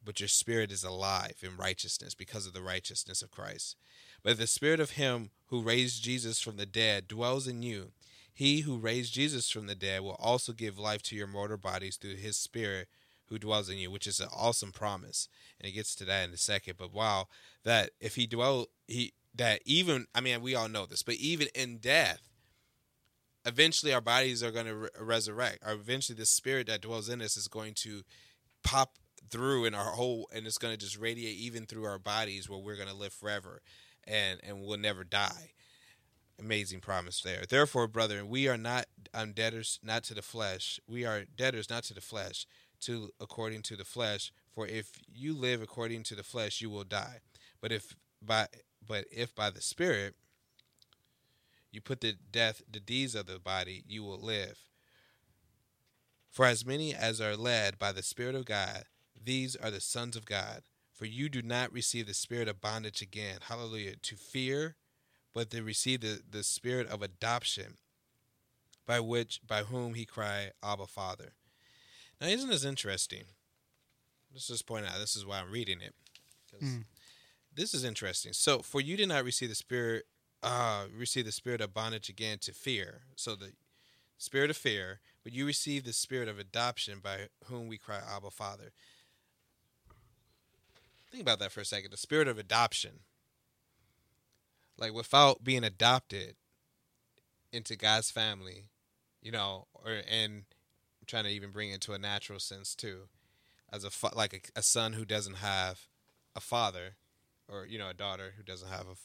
but 0.03 0.19
your 0.19 0.29
spirit 0.29 0.71
is 0.71 0.83
alive 0.83 1.35
in 1.41 1.57
righteousness 1.57 2.13
because 2.15 2.45
of 2.45 2.53
the 2.53 2.61
righteousness 2.61 3.21
of 3.21 3.31
Christ. 3.31 3.75
But 4.23 4.37
the 4.37 4.47
spirit 4.47 4.79
of 4.79 4.91
him 4.91 5.31
who 5.47 5.61
raised 5.61 6.03
Jesus 6.03 6.39
from 6.39 6.57
the 6.57 6.65
dead 6.65 7.07
dwells 7.07 7.47
in 7.47 7.63
you. 7.63 7.91
He 8.33 8.61
who 8.61 8.77
raised 8.77 9.13
Jesus 9.13 9.49
from 9.49 9.67
the 9.67 9.75
dead 9.75 10.01
will 10.01 10.17
also 10.19 10.53
give 10.53 10.79
life 10.79 11.01
to 11.03 11.15
your 11.15 11.27
mortal 11.27 11.57
bodies 11.57 11.97
through 11.97 12.15
his 12.15 12.37
spirit 12.37 12.87
who 13.31 13.39
dwells 13.39 13.69
in 13.69 13.77
you, 13.77 13.89
which 13.89 14.05
is 14.05 14.19
an 14.19 14.27
awesome 14.35 14.73
promise. 14.73 15.29
And 15.59 15.67
it 15.67 15.71
gets 15.71 15.95
to 15.95 16.05
that 16.05 16.27
in 16.27 16.33
a 16.33 16.37
second. 16.37 16.75
But 16.77 16.93
wow, 16.93 17.27
that 17.63 17.91
if 17.99 18.15
he 18.15 18.27
dwell 18.27 18.67
he 18.87 19.13
that 19.33 19.61
even 19.65 20.05
I 20.13 20.19
mean 20.19 20.41
we 20.41 20.53
all 20.53 20.69
know 20.69 20.85
this, 20.85 21.01
but 21.01 21.15
even 21.15 21.47
in 21.55 21.77
death, 21.77 22.27
eventually 23.45 23.93
our 23.93 24.01
bodies 24.01 24.43
are 24.43 24.51
going 24.51 24.65
to 24.65 24.75
re- 24.75 24.89
resurrect. 24.99 25.59
Or 25.65 25.71
eventually 25.71 26.17
the 26.17 26.25
spirit 26.25 26.67
that 26.67 26.81
dwells 26.81 27.07
in 27.07 27.21
us 27.21 27.37
is 27.37 27.47
going 27.47 27.73
to 27.75 28.03
pop 28.63 28.97
through 29.29 29.63
in 29.63 29.73
our 29.73 29.91
whole 29.91 30.29
and 30.33 30.45
it's 30.45 30.57
going 30.57 30.73
to 30.73 30.79
just 30.79 30.99
radiate 30.99 31.37
even 31.37 31.65
through 31.65 31.85
our 31.85 31.97
bodies 31.97 32.49
where 32.49 32.59
we're 32.59 32.75
going 32.75 32.89
to 32.89 32.93
live 32.93 33.13
forever 33.13 33.61
and 34.05 34.41
and 34.43 34.61
we'll 34.61 34.77
never 34.77 35.03
die 35.03 35.51
amazing 36.39 36.81
promise 36.81 37.21
there 37.21 37.43
therefore 37.47 37.87
brethren 37.87 38.27
we 38.27 38.47
are 38.47 38.57
not 38.57 38.87
um, 39.13 39.31
debtors 39.31 39.79
not 39.83 40.03
to 40.03 40.13
the 40.13 40.21
flesh 40.21 40.79
we 40.87 41.05
are 41.05 41.23
debtors 41.37 41.69
not 41.69 41.83
to 41.83 41.93
the 41.93 42.01
flesh 42.01 42.45
to 42.81 43.11
according 43.19 43.61
to 43.61 43.75
the 43.75 43.85
flesh 43.85 44.31
for 44.53 44.67
if 44.67 44.99
you 45.13 45.33
live 45.33 45.61
according 45.61 46.03
to 46.03 46.15
the 46.15 46.23
flesh 46.23 46.61
you 46.61 46.69
will 46.69 46.83
die 46.83 47.19
but 47.61 47.71
if 47.71 47.95
by 48.21 48.47
but 48.85 49.05
if 49.11 49.33
by 49.35 49.49
the 49.49 49.61
spirit 49.61 50.15
you 51.71 51.79
put 51.79 52.01
to 52.01 52.13
death 52.31 52.61
the 52.69 52.79
deeds 52.79 53.15
of 53.15 53.27
the 53.27 53.39
body 53.39 53.83
you 53.87 54.03
will 54.03 54.19
live 54.19 54.57
for 56.29 56.45
as 56.45 56.65
many 56.65 56.93
as 56.93 57.21
are 57.21 57.37
led 57.37 57.77
by 57.79 57.91
the 57.91 58.03
spirit 58.03 58.35
of 58.35 58.45
god 58.45 58.85
these 59.23 59.55
are 59.55 59.71
the 59.71 59.81
sons 59.81 60.15
of 60.15 60.25
God. 60.25 60.63
For 60.93 61.05
you 61.05 61.29
do 61.29 61.41
not 61.41 61.73
receive 61.73 62.07
the 62.07 62.13
spirit 62.13 62.47
of 62.47 62.61
bondage 62.61 63.01
again, 63.01 63.39
hallelujah, 63.47 63.95
to 63.95 64.15
fear, 64.15 64.75
but 65.33 65.49
to 65.51 65.63
receive 65.63 66.01
the, 66.01 66.21
the 66.29 66.43
spirit 66.43 66.87
of 66.87 67.01
adoption, 67.01 67.77
by 68.85 68.99
which 68.99 69.41
by 69.45 69.63
whom 69.63 69.95
he 69.95 70.05
cry, 70.05 70.51
Abba 70.63 70.87
Father. 70.87 71.33
Now 72.21 72.27
isn't 72.27 72.49
this 72.49 72.63
interesting? 72.63 73.23
Let's 74.31 74.47
just 74.47 74.67
point 74.67 74.85
out 74.85 74.99
this 74.99 75.15
is 75.15 75.25
why 75.25 75.39
I'm 75.39 75.51
reading 75.51 75.81
it. 75.81 75.95
Mm. 76.63 76.83
This 77.53 77.73
is 77.73 77.83
interesting. 77.83 78.33
So 78.33 78.59
for 78.59 78.79
you 78.79 78.95
did 78.95 79.09
not 79.09 79.25
receive 79.25 79.49
the 79.49 79.55
spirit 79.55 80.05
uh 80.43 80.85
receive 80.95 81.25
the 81.25 81.31
spirit 81.31 81.61
of 81.61 81.73
bondage 81.73 82.09
again 82.09 82.37
to 82.41 82.53
fear. 82.53 83.01
So 83.15 83.35
the 83.35 83.53
spirit 84.17 84.51
of 84.51 84.57
fear, 84.57 84.99
but 85.23 85.33
you 85.33 85.45
receive 85.45 85.83
the 85.83 85.93
spirit 85.93 86.27
of 86.29 86.37
adoption 86.37 86.99
by 87.01 87.27
whom 87.45 87.67
we 87.67 87.77
cry, 87.77 87.99
Abba 88.15 88.29
Father. 88.29 88.71
Think 91.11 91.23
about 91.23 91.39
that 91.39 91.51
for 91.51 91.61
a 91.61 91.65
second. 91.65 91.91
The 91.91 91.97
spirit 91.97 92.27
of 92.27 92.37
adoption. 92.37 92.99
Like 94.77 94.93
without 94.93 95.43
being 95.43 95.63
adopted 95.63 96.35
into 97.51 97.75
God's 97.75 98.11
family, 98.11 98.69
you 99.21 99.31
know, 99.31 99.67
or 99.73 100.01
and 100.09 100.43
trying 101.11 101.25
to 101.25 101.29
even 101.29 101.51
bring 101.51 101.71
it 101.71 101.81
to 101.81 101.91
a 101.93 101.99
natural 101.99 102.39
sense 102.39 102.73
too, 102.73 103.09
as 103.71 103.83
a 103.83 104.15
like 104.15 104.33
a, 104.33 104.59
a 104.59 104.63
son 104.63 104.93
who 104.93 105.03
doesn't 105.03 105.35
have 105.35 105.87
a 106.35 106.39
father, 106.39 106.95
or 107.49 107.65
you 107.65 107.77
know, 107.77 107.89
a 107.89 107.93
daughter 107.93 108.33
who 108.37 108.43
doesn't 108.43 108.69
have 108.69 108.87
a. 108.87 108.95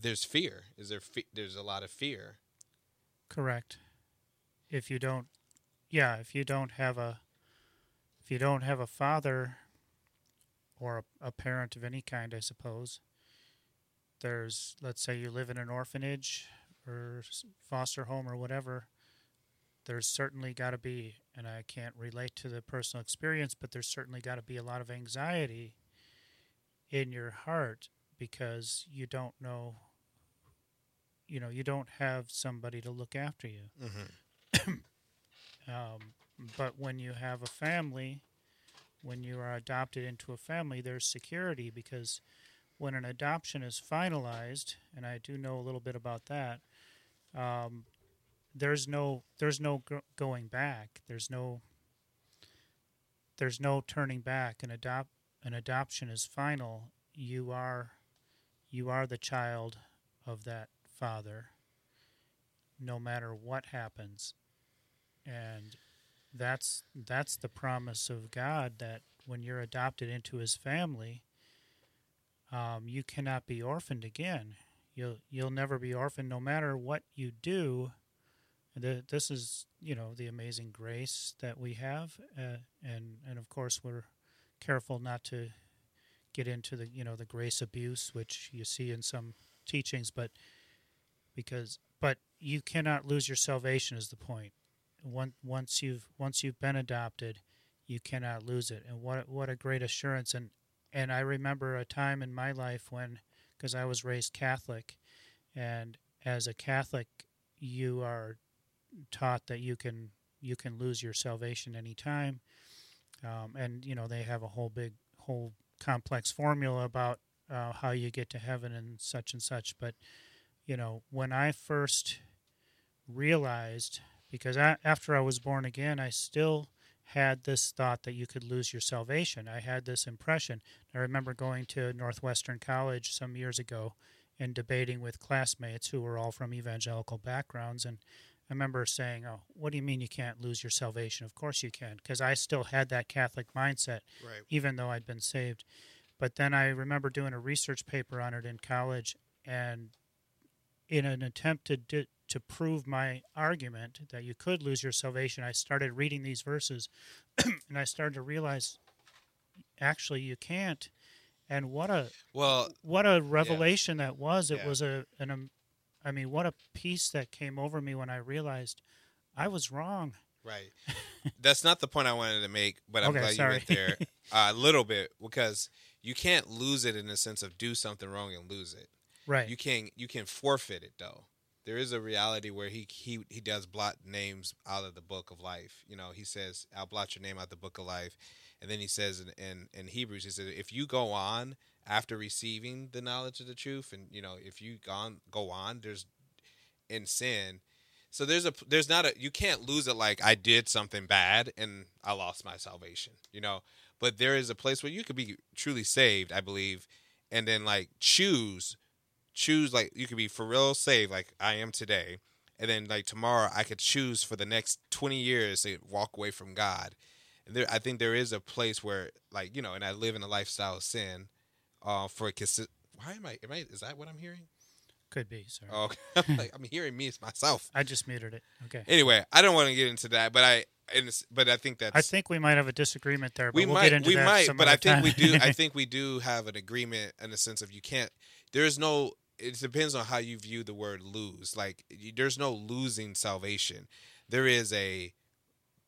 There's 0.00 0.24
fear. 0.24 0.62
Is 0.78 0.88
there? 0.88 1.00
Fe- 1.00 1.26
there's 1.34 1.56
a 1.56 1.62
lot 1.62 1.82
of 1.82 1.90
fear. 1.90 2.36
Correct. 3.28 3.78
If 4.70 4.90
you 4.90 5.00
don't, 5.00 5.26
yeah, 5.90 6.16
if 6.16 6.34
you 6.34 6.44
don't 6.44 6.72
have 6.72 6.98
a, 6.98 7.18
if 8.22 8.30
you 8.30 8.38
don't 8.38 8.62
have 8.62 8.78
a 8.78 8.86
father 8.86 9.56
or 10.78 10.98
a, 11.20 11.28
a 11.28 11.32
parent 11.32 11.74
of 11.74 11.82
any 11.82 12.00
kind, 12.00 12.32
I 12.32 12.40
suppose. 12.40 13.00
There's, 14.20 14.76
let's 14.80 15.02
say 15.02 15.18
you 15.18 15.30
live 15.30 15.50
in 15.50 15.58
an 15.58 15.68
orphanage 15.68 16.48
or 16.86 17.24
foster 17.68 18.04
home 18.04 18.28
or 18.28 18.36
whatever, 18.36 18.86
there's 19.86 20.06
certainly 20.06 20.54
got 20.54 20.70
to 20.70 20.78
be, 20.78 21.16
and 21.36 21.46
I 21.46 21.62
can't 21.66 21.94
relate 21.98 22.34
to 22.36 22.48
the 22.48 22.62
personal 22.62 23.00
experience, 23.00 23.54
but 23.54 23.70
there's 23.70 23.86
certainly 23.86 24.20
got 24.20 24.36
to 24.36 24.42
be 24.42 24.56
a 24.56 24.62
lot 24.62 24.80
of 24.80 24.90
anxiety 24.90 25.74
in 26.90 27.12
your 27.12 27.30
heart 27.30 27.88
because 28.18 28.86
you 28.90 29.06
don't 29.06 29.34
know, 29.40 29.76
you 31.26 31.40
know, 31.40 31.48
you 31.48 31.64
don't 31.64 31.88
have 31.98 32.26
somebody 32.28 32.80
to 32.80 32.90
look 32.90 33.16
after 33.16 33.48
you. 33.48 33.70
Mm-hmm. 33.82 34.72
um, 35.68 36.14
but 36.56 36.78
when 36.78 36.98
you 36.98 37.12
have 37.12 37.42
a 37.42 37.46
family, 37.46 38.20
when 39.02 39.22
you 39.22 39.38
are 39.38 39.54
adopted 39.54 40.04
into 40.04 40.32
a 40.32 40.36
family, 40.36 40.80
there's 40.80 41.04
security 41.04 41.70
because 41.70 42.20
when 42.78 42.94
an 42.94 43.04
adoption 43.04 43.62
is 43.62 43.80
finalized, 43.80 44.76
and 44.96 45.06
I 45.06 45.18
do 45.22 45.36
know 45.36 45.58
a 45.58 45.62
little 45.62 45.80
bit 45.80 45.94
about 45.94 46.26
that, 46.26 46.60
um, 47.36 47.84
there's 48.54 48.86
no 48.86 49.24
there's 49.38 49.60
no 49.60 49.82
going 50.16 50.46
back. 50.46 51.00
There's 51.08 51.30
no 51.30 51.60
there's 53.38 53.60
no 53.60 53.82
turning 53.86 54.20
back. 54.20 54.62
An 54.62 54.70
adopt 54.70 55.08
an 55.42 55.54
adoption 55.54 56.08
is 56.08 56.24
final. 56.24 56.92
You 57.14 57.50
are 57.50 57.92
you 58.70 58.90
are 58.90 59.06
the 59.06 59.18
child 59.18 59.78
of 60.26 60.44
that 60.44 60.68
father, 60.98 61.46
no 62.80 62.98
matter 62.98 63.34
what 63.34 63.66
happens, 63.66 64.34
and 65.26 65.76
that's 66.32 66.84
that's 66.94 67.36
the 67.36 67.48
promise 67.48 68.08
of 68.08 68.30
God 68.30 68.74
that 68.78 69.02
when 69.26 69.42
you're 69.42 69.60
adopted 69.60 70.08
into 70.08 70.36
His 70.36 70.56
family, 70.56 71.22
um, 72.52 72.84
you 72.86 73.02
cannot 73.02 73.46
be 73.46 73.62
orphaned 73.62 74.04
again. 74.04 74.54
You'll 74.94 75.16
you'll 75.28 75.50
never 75.50 75.78
be 75.78 75.92
orphaned, 75.92 76.28
no 76.28 76.40
matter 76.40 76.76
what 76.76 77.02
you 77.14 77.32
do. 77.32 77.92
The, 78.76 79.04
this 79.08 79.30
is 79.30 79.66
you 79.80 79.94
know 79.94 80.14
the 80.14 80.26
amazing 80.26 80.70
grace 80.72 81.34
that 81.40 81.58
we 81.58 81.74
have, 81.74 82.18
uh, 82.36 82.58
and 82.82 83.18
and 83.28 83.38
of 83.38 83.48
course 83.48 83.80
we're 83.84 84.04
careful 84.60 84.98
not 84.98 85.22
to 85.24 85.50
get 86.32 86.48
into 86.48 86.74
the 86.76 86.88
you 86.88 87.04
know 87.04 87.14
the 87.14 87.24
grace 87.24 87.62
abuse 87.62 88.10
which 88.12 88.50
you 88.52 88.64
see 88.64 88.90
in 88.90 89.02
some 89.02 89.34
teachings, 89.66 90.10
but 90.10 90.32
because 91.36 91.78
but 92.00 92.18
you 92.40 92.60
cannot 92.60 93.06
lose 93.06 93.28
your 93.28 93.36
salvation 93.36 93.96
is 93.96 94.08
the 94.08 94.16
point 94.16 94.52
once 95.42 95.82
you've 95.82 96.06
once 96.18 96.42
you've 96.42 96.60
been 96.60 96.76
adopted, 96.76 97.40
you 97.86 98.00
cannot 98.00 98.42
lose 98.42 98.70
it. 98.70 98.84
And 98.88 99.02
what 99.02 99.28
what 99.28 99.48
a 99.48 99.56
great 99.56 99.82
assurance! 99.82 100.34
And 100.34 100.50
and 100.92 101.12
I 101.12 101.20
remember 101.20 101.76
a 101.76 101.84
time 101.84 102.22
in 102.22 102.34
my 102.34 102.52
life 102.52 102.86
when, 102.90 103.18
because 103.56 103.74
I 103.74 103.84
was 103.84 104.04
raised 104.04 104.32
Catholic, 104.32 104.96
and 105.54 105.98
as 106.24 106.46
a 106.46 106.54
Catholic, 106.54 107.08
you 107.58 108.02
are 108.02 108.38
taught 109.10 109.46
that 109.46 109.60
you 109.60 109.76
can 109.76 110.10
you 110.40 110.56
can 110.56 110.78
lose 110.78 111.02
your 111.02 111.14
salvation 111.14 111.74
anytime. 111.74 112.40
Um, 113.24 113.54
and 113.56 113.84
you 113.84 113.94
know 113.94 114.06
they 114.06 114.22
have 114.22 114.42
a 114.42 114.48
whole 114.48 114.68
big 114.68 114.92
whole 115.20 115.52
complex 115.80 116.30
formula 116.30 116.84
about 116.84 117.20
uh, 117.50 117.72
how 117.72 117.90
you 117.90 118.10
get 118.10 118.28
to 118.30 118.38
heaven 118.38 118.72
and 118.72 119.00
such 119.00 119.32
and 119.32 119.42
such. 119.42 119.78
But 119.78 119.94
you 120.66 120.76
know 120.76 121.02
when 121.10 121.32
I 121.32 121.52
first 121.52 122.18
realized 123.08 124.00
because 124.30 124.56
I, 124.56 124.76
after 124.84 125.14
I 125.14 125.20
was 125.20 125.38
born 125.38 125.64
again, 125.64 126.00
I 126.00 126.10
still 126.10 126.68
had 127.08 127.44
this 127.44 127.70
thought 127.70 128.02
that 128.02 128.14
you 128.14 128.26
could 128.26 128.42
lose 128.42 128.72
your 128.72 128.80
salvation. 128.80 129.46
I 129.46 129.60
had 129.60 129.84
this 129.84 130.06
impression. 130.06 130.62
I 130.94 130.98
remember 130.98 131.34
going 131.34 131.66
to 131.66 131.92
Northwestern 131.92 132.58
College 132.58 133.12
some 133.12 133.36
years 133.36 133.58
ago 133.58 133.94
and 134.38 134.54
debating 134.54 135.00
with 135.00 135.20
classmates 135.20 135.88
who 135.88 136.00
were 136.00 136.18
all 136.18 136.32
from 136.32 136.54
evangelical 136.54 137.18
backgrounds. 137.18 137.84
And 137.84 137.98
I 138.50 138.52
remember 138.52 138.84
saying, 138.84 139.24
Oh, 139.24 139.40
what 139.54 139.72
do 139.72 139.76
you 139.76 139.82
mean 139.82 140.00
you 140.00 140.08
can't 140.08 140.40
lose 140.40 140.62
your 140.62 140.70
salvation? 140.70 141.24
Of 141.24 141.34
course 141.34 141.62
you 141.62 141.70
can, 141.70 141.96
because 141.96 142.20
I 142.20 142.34
still 142.34 142.64
had 142.64 142.88
that 142.90 143.08
Catholic 143.08 143.46
mindset, 143.56 144.00
right. 144.22 144.42
even 144.50 144.76
though 144.76 144.90
I'd 144.90 145.06
been 145.06 145.20
saved. 145.20 145.64
But 146.18 146.36
then 146.36 146.52
I 146.54 146.68
remember 146.68 147.10
doing 147.10 147.32
a 147.32 147.38
research 147.40 147.86
paper 147.86 148.20
on 148.20 148.34
it 148.34 148.44
in 148.44 148.58
college, 148.58 149.16
and 149.46 149.90
in 150.88 151.04
an 151.04 151.22
attempt 151.22 151.66
to 151.66 151.76
di- 151.76 152.06
to 152.28 152.40
prove 152.40 152.86
my 152.86 153.20
argument 153.36 154.00
that 154.10 154.24
you 154.24 154.34
could 154.34 154.62
lose 154.62 154.82
your 154.82 154.92
salvation, 154.92 155.44
I 155.44 155.52
started 155.52 155.92
reading 155.92 156.22
these 156.22 156.42
verses, 156.42 156.88
and 157.44 157.76
I 157.76 157.84
started 157.84 158.14
to 158.14 158.22
realize, 158.22 158.78
actually, 159.80 160.20
you 160.20 160.36
can't. 160.36 160.88
And 161.48 161.70
what 161.70 161.90
a 161.90 162.10
Well, 162.32 162.68
what 162.82 163.06
a 163.06 163.20
revelation 163.22 163.98
that 163.98 164.16
was! 164.16 164.50
It 164.50 164.58
Yeah. 164.58 164.68
was 164.68 164.82
a 164.82 165.06
an 165.18 165.50
I 166.04 166.10
mean, 166.12 166.30
what 166.30 166.46
a 166.46 166.54
peace 166.74 167.08
that 167.10 167.30
came 167.30 167.58
over 167.58 167.80
me 167.80 167.94
when 167.94 168.10
I 168.10 168.16
realized 168.16 168.82
I 169.36 169.48
was 169.48 169.72
wrong. 169.72 170.14
right. 170.44 170.70
That's 171.40 171.64
not 171.64 171.80
the 171.80 171.88
point 171.88 172.06
I 172.06 172.12
wanted 172.12 172.42
to 172.42 172.48
make, 172.48 172.78
but 172.88 173.02
I'm 173.02 173.10
Okay, 173.10 173.20
glad 173.20 173.34
sorry. 173.34 173.48
you 173.48 173.52
went 173.54 173.66
there 173.66 173.96
uh, 174.32 174.50
a 174.50 174.52
little 174.52 174.84
bit 174.84 175.12
because 175.20 175.70
you 176.02 176.14
can't 176.14 176.50
lose 176.50 176.84
it 176.84 176.94
in 176.96 177.06
the 177.06 177.16
sense 177.16 177.42
of 177.42 177.56
do 177.56 177.74
something 177.74 178.08
wrong 178.08 178.34
and 178.34 178.50
lose 178.50 178.74
it. 178.74 178.88
Right. 179.26 179.48
You 179.48 179.56
can 179.56 179.88
you 179.96 180.06
can 180.06 180.26
forfeit 180.26 180.82
it 180.82 180.92
though. 180.98 181.24
There 181.64 181.78
is 181.78 181.92
a 181.92 182.00
reality 182.00 182.50
where 182.50 182.68
he 182.68 182.86
he 182.90 183.20
he 183.30 183.40
does 183.40 183.64
blot 183.64 183.96
names 184.04 184.52
out 184.68 184.84
of 184.84 184.94
the 184.94 185.00
book 185.00 185.30
of 185.30 185.40
life. 185.40 185.82
You 185.88 185.96
know, 185.96 186.10
he 186.14 186.24
says, 186.24 186.66
"I'll 186.76 186.84
blot 186.84 187.16
your 187.16 187.22
name 187.22 187.38
out 187.38 187.48
the 187.48 187.56
book 187.56 187.78
of 187.78 187.86
life," 187.86 188.18
and 188.60 188.70
then 188.70 188.80
he 188.80 188.86
says 188.86 189.20
in 189.20 189.30
in, 189.42 189.68
in 189.72 189.86
Hebrews, 189.86 190.24
he 190.24 190.30
says, 190.30 190.46
"If 190.48 190.74
you 190.74 190.86
go 190.86 191.10
on 191.10 191.56
after 191.86 192.16
receiving 192.16 192.88
the 192.92 193.02
knowledge 193.02 193.40
of 193.40 193.46
the 193.46 193.54
truth, 193.54 193.92
and 193.92 194.06
you 194.10 194.22
know, 194.22 194.34
if 194.42 194.60
you 194.62 194.78
gone 194.84 195.18
go 195.30 195.50
on, 195.50 195.80
there's 195.82 196.06
in 196.88 197.06
sin." 197.06 197.60
So 198.10 198.24
there's 198.24 198.46
a 198.46 198.52
there's 198.68 198.88
not 198.88 199.06
a 199.06 199.12
you 199.18 199.32
can't 199.32 199.62
lose 199.68 199.88
it 199.88 199.96
like 199.96 200.22
I 200.24 200.36
did 200.36 200.68
something 200.68 201.06
bad 201.06 201.52
and 201.56 201.86
I 202.04 202.12
lost 202.12 202.44
my 202.44 202.56
salvation, 202.56 203.14
you 203.32 203.40
know. 203.40 203.62
But 204.00 204.18
there 204.18 204.36
is 204.36 204.50
a 204.50 204.54
place 204.54 204.82
where 204.84 204.92
you 204.92 205.02
could 205.02 205.16
be 205.16 205.36
truly 205.56 205.82
saved, 205.82 206.30
I 206.30 206.40
believe, 206.40 206.86
and 207.32 207.48
then 207.48 207.64
like 207.64 207.88
choose 207.98 208.76
choose 209.34 209.74
like 209.74 209.90
you 209.96 210.06
could 210.06 210.16
be 210.16 210.28
for 210.28 210.46
real 210.46 210.74
saved 210.74 211.10
like 211.10 211.34
I 211.40 211.54
am 211.54 211.72
today, 211.72 212.18
and 212.56 212.70
then 212.70 212.86
like 212.86 213.04
tomorrow 213.04 213.50
I 213.52 213.64
could 213.64 213.78
choose 213.78 214.22
for 214.22 214.36
the 214.36 214.46
next 214.46 214.78
twenty 214.90 215.20
years 215.20 215.62
to 215.62 215.78
walk 215.90 216.16
away 216.16 216.30
from 216.30 216.54
God. 216.54 216.94
And 217.46 217.56
there, 217.56 217.66
I 217.68 217.80
think 217.80 217.98
there 217.98 218.14
is 218.14 218.32
a 218.32 218.38
place 218.38 218.84
where 218.84 219.10
like 219.32 219.56
you 219.56 219.62
know, 219.62 219.74
and 219.74 219.84
I 219.84 219.90
live 219.90 220.14
in 220.14 220.22
a 220.22 220.28
lifestyle 220.28 220.76
of 220.76 220.84
sin. 220.84 221.26
Uh, 221.84 222.08
for 222.08 222.32
consi- 222.32 222.66
why 222.94 223.12
am 223.12 223.26
I? 223.26 223.38
Am 223.42 223.52
I? 223.52 223.64
Is 223.70 223.80
that 223.80 223.98
what 223.98 224.08
I'm 224.08 224.18
hearing? 224.18 224.46
Could 225.10 225.28
be. 225.28 225.44
Sorry. 225.48 225.70
Oh, 225.72 225.90
I'm, 226.28 226.36
like, 226.36 226.50
I'm 226.54 226.64
hearing 226.64 226.96
me 226.96 227.06
it's 227.06 227.20
myself. 227.20 227.70
I 227.74 227.82
just 227.82 228.08
muted 228.08 228.34
it. 228.34 228.42
Okay. 228.66 228.82
Anyway, 228.88 229.24
I 229.32 229.42
don't 229.42 229.54
want 229.54 229.68
to 229.68 229.74
get 229.74 229.88
into 229.88 230.08
that, 230.08 230.32
but 230.32 230.42
I, 230.42 230.64
and 230.94 231.10
but 231.30 231.48
I 231.48 231.56
think 231.56 231.78
that's 231.78 231.96
I 231.96 232.00
think 232.00 232.28
we 232.28 232.38
might 232.38 232.56
have 232.56 232.68
a 232.68 232.72
disagreement 232.72 233.34
there, 233.34 233.52
but 233.52 233.56
we 233.56 233.66
we'll 233.66 233.74
might 233.74 233.84
get 233.84 233.92
into 233.94 234.08
we 234.08 234.14
that 234.16 234.26
might 234.26 234.56
but 234.56 234.68
i 234.68 234.76
think 234.76 234.96
time. 234.96 235.02
we 235.02 235.12
do 235.12 235.34
i 235.40 235.52
think 235.52 235.74
we 235.74 235.86
do 235.86 236.18
have 236.18 236.46
an 236.46 236.56
agreement 236.56 237.12
in 237.22 237.30
the 237.30 237.36
sense 237.36 237.62
of 237.62 237.72
you 237.72 237.80
can't 237.80 238.10
there's 238.52 238.78
no 238.78 239.12
it 239.38 239.58
depends 239.58 239.94
on 239.94 240.04
how 240.04 240.18
you 240.18 240.38
view 240.38 240.62
the 240.62 240.74
word 240.74 241.00
lose 241.02 241.56
like 241.56 241.84
you, 241.88 242.12
there's 242.14 242.38
no 242.38 242.52
losing 242.52 243.14
salvation 243.14 243.88
there 244.28 244.46
is 244.46 244.72
a 244.72 245.12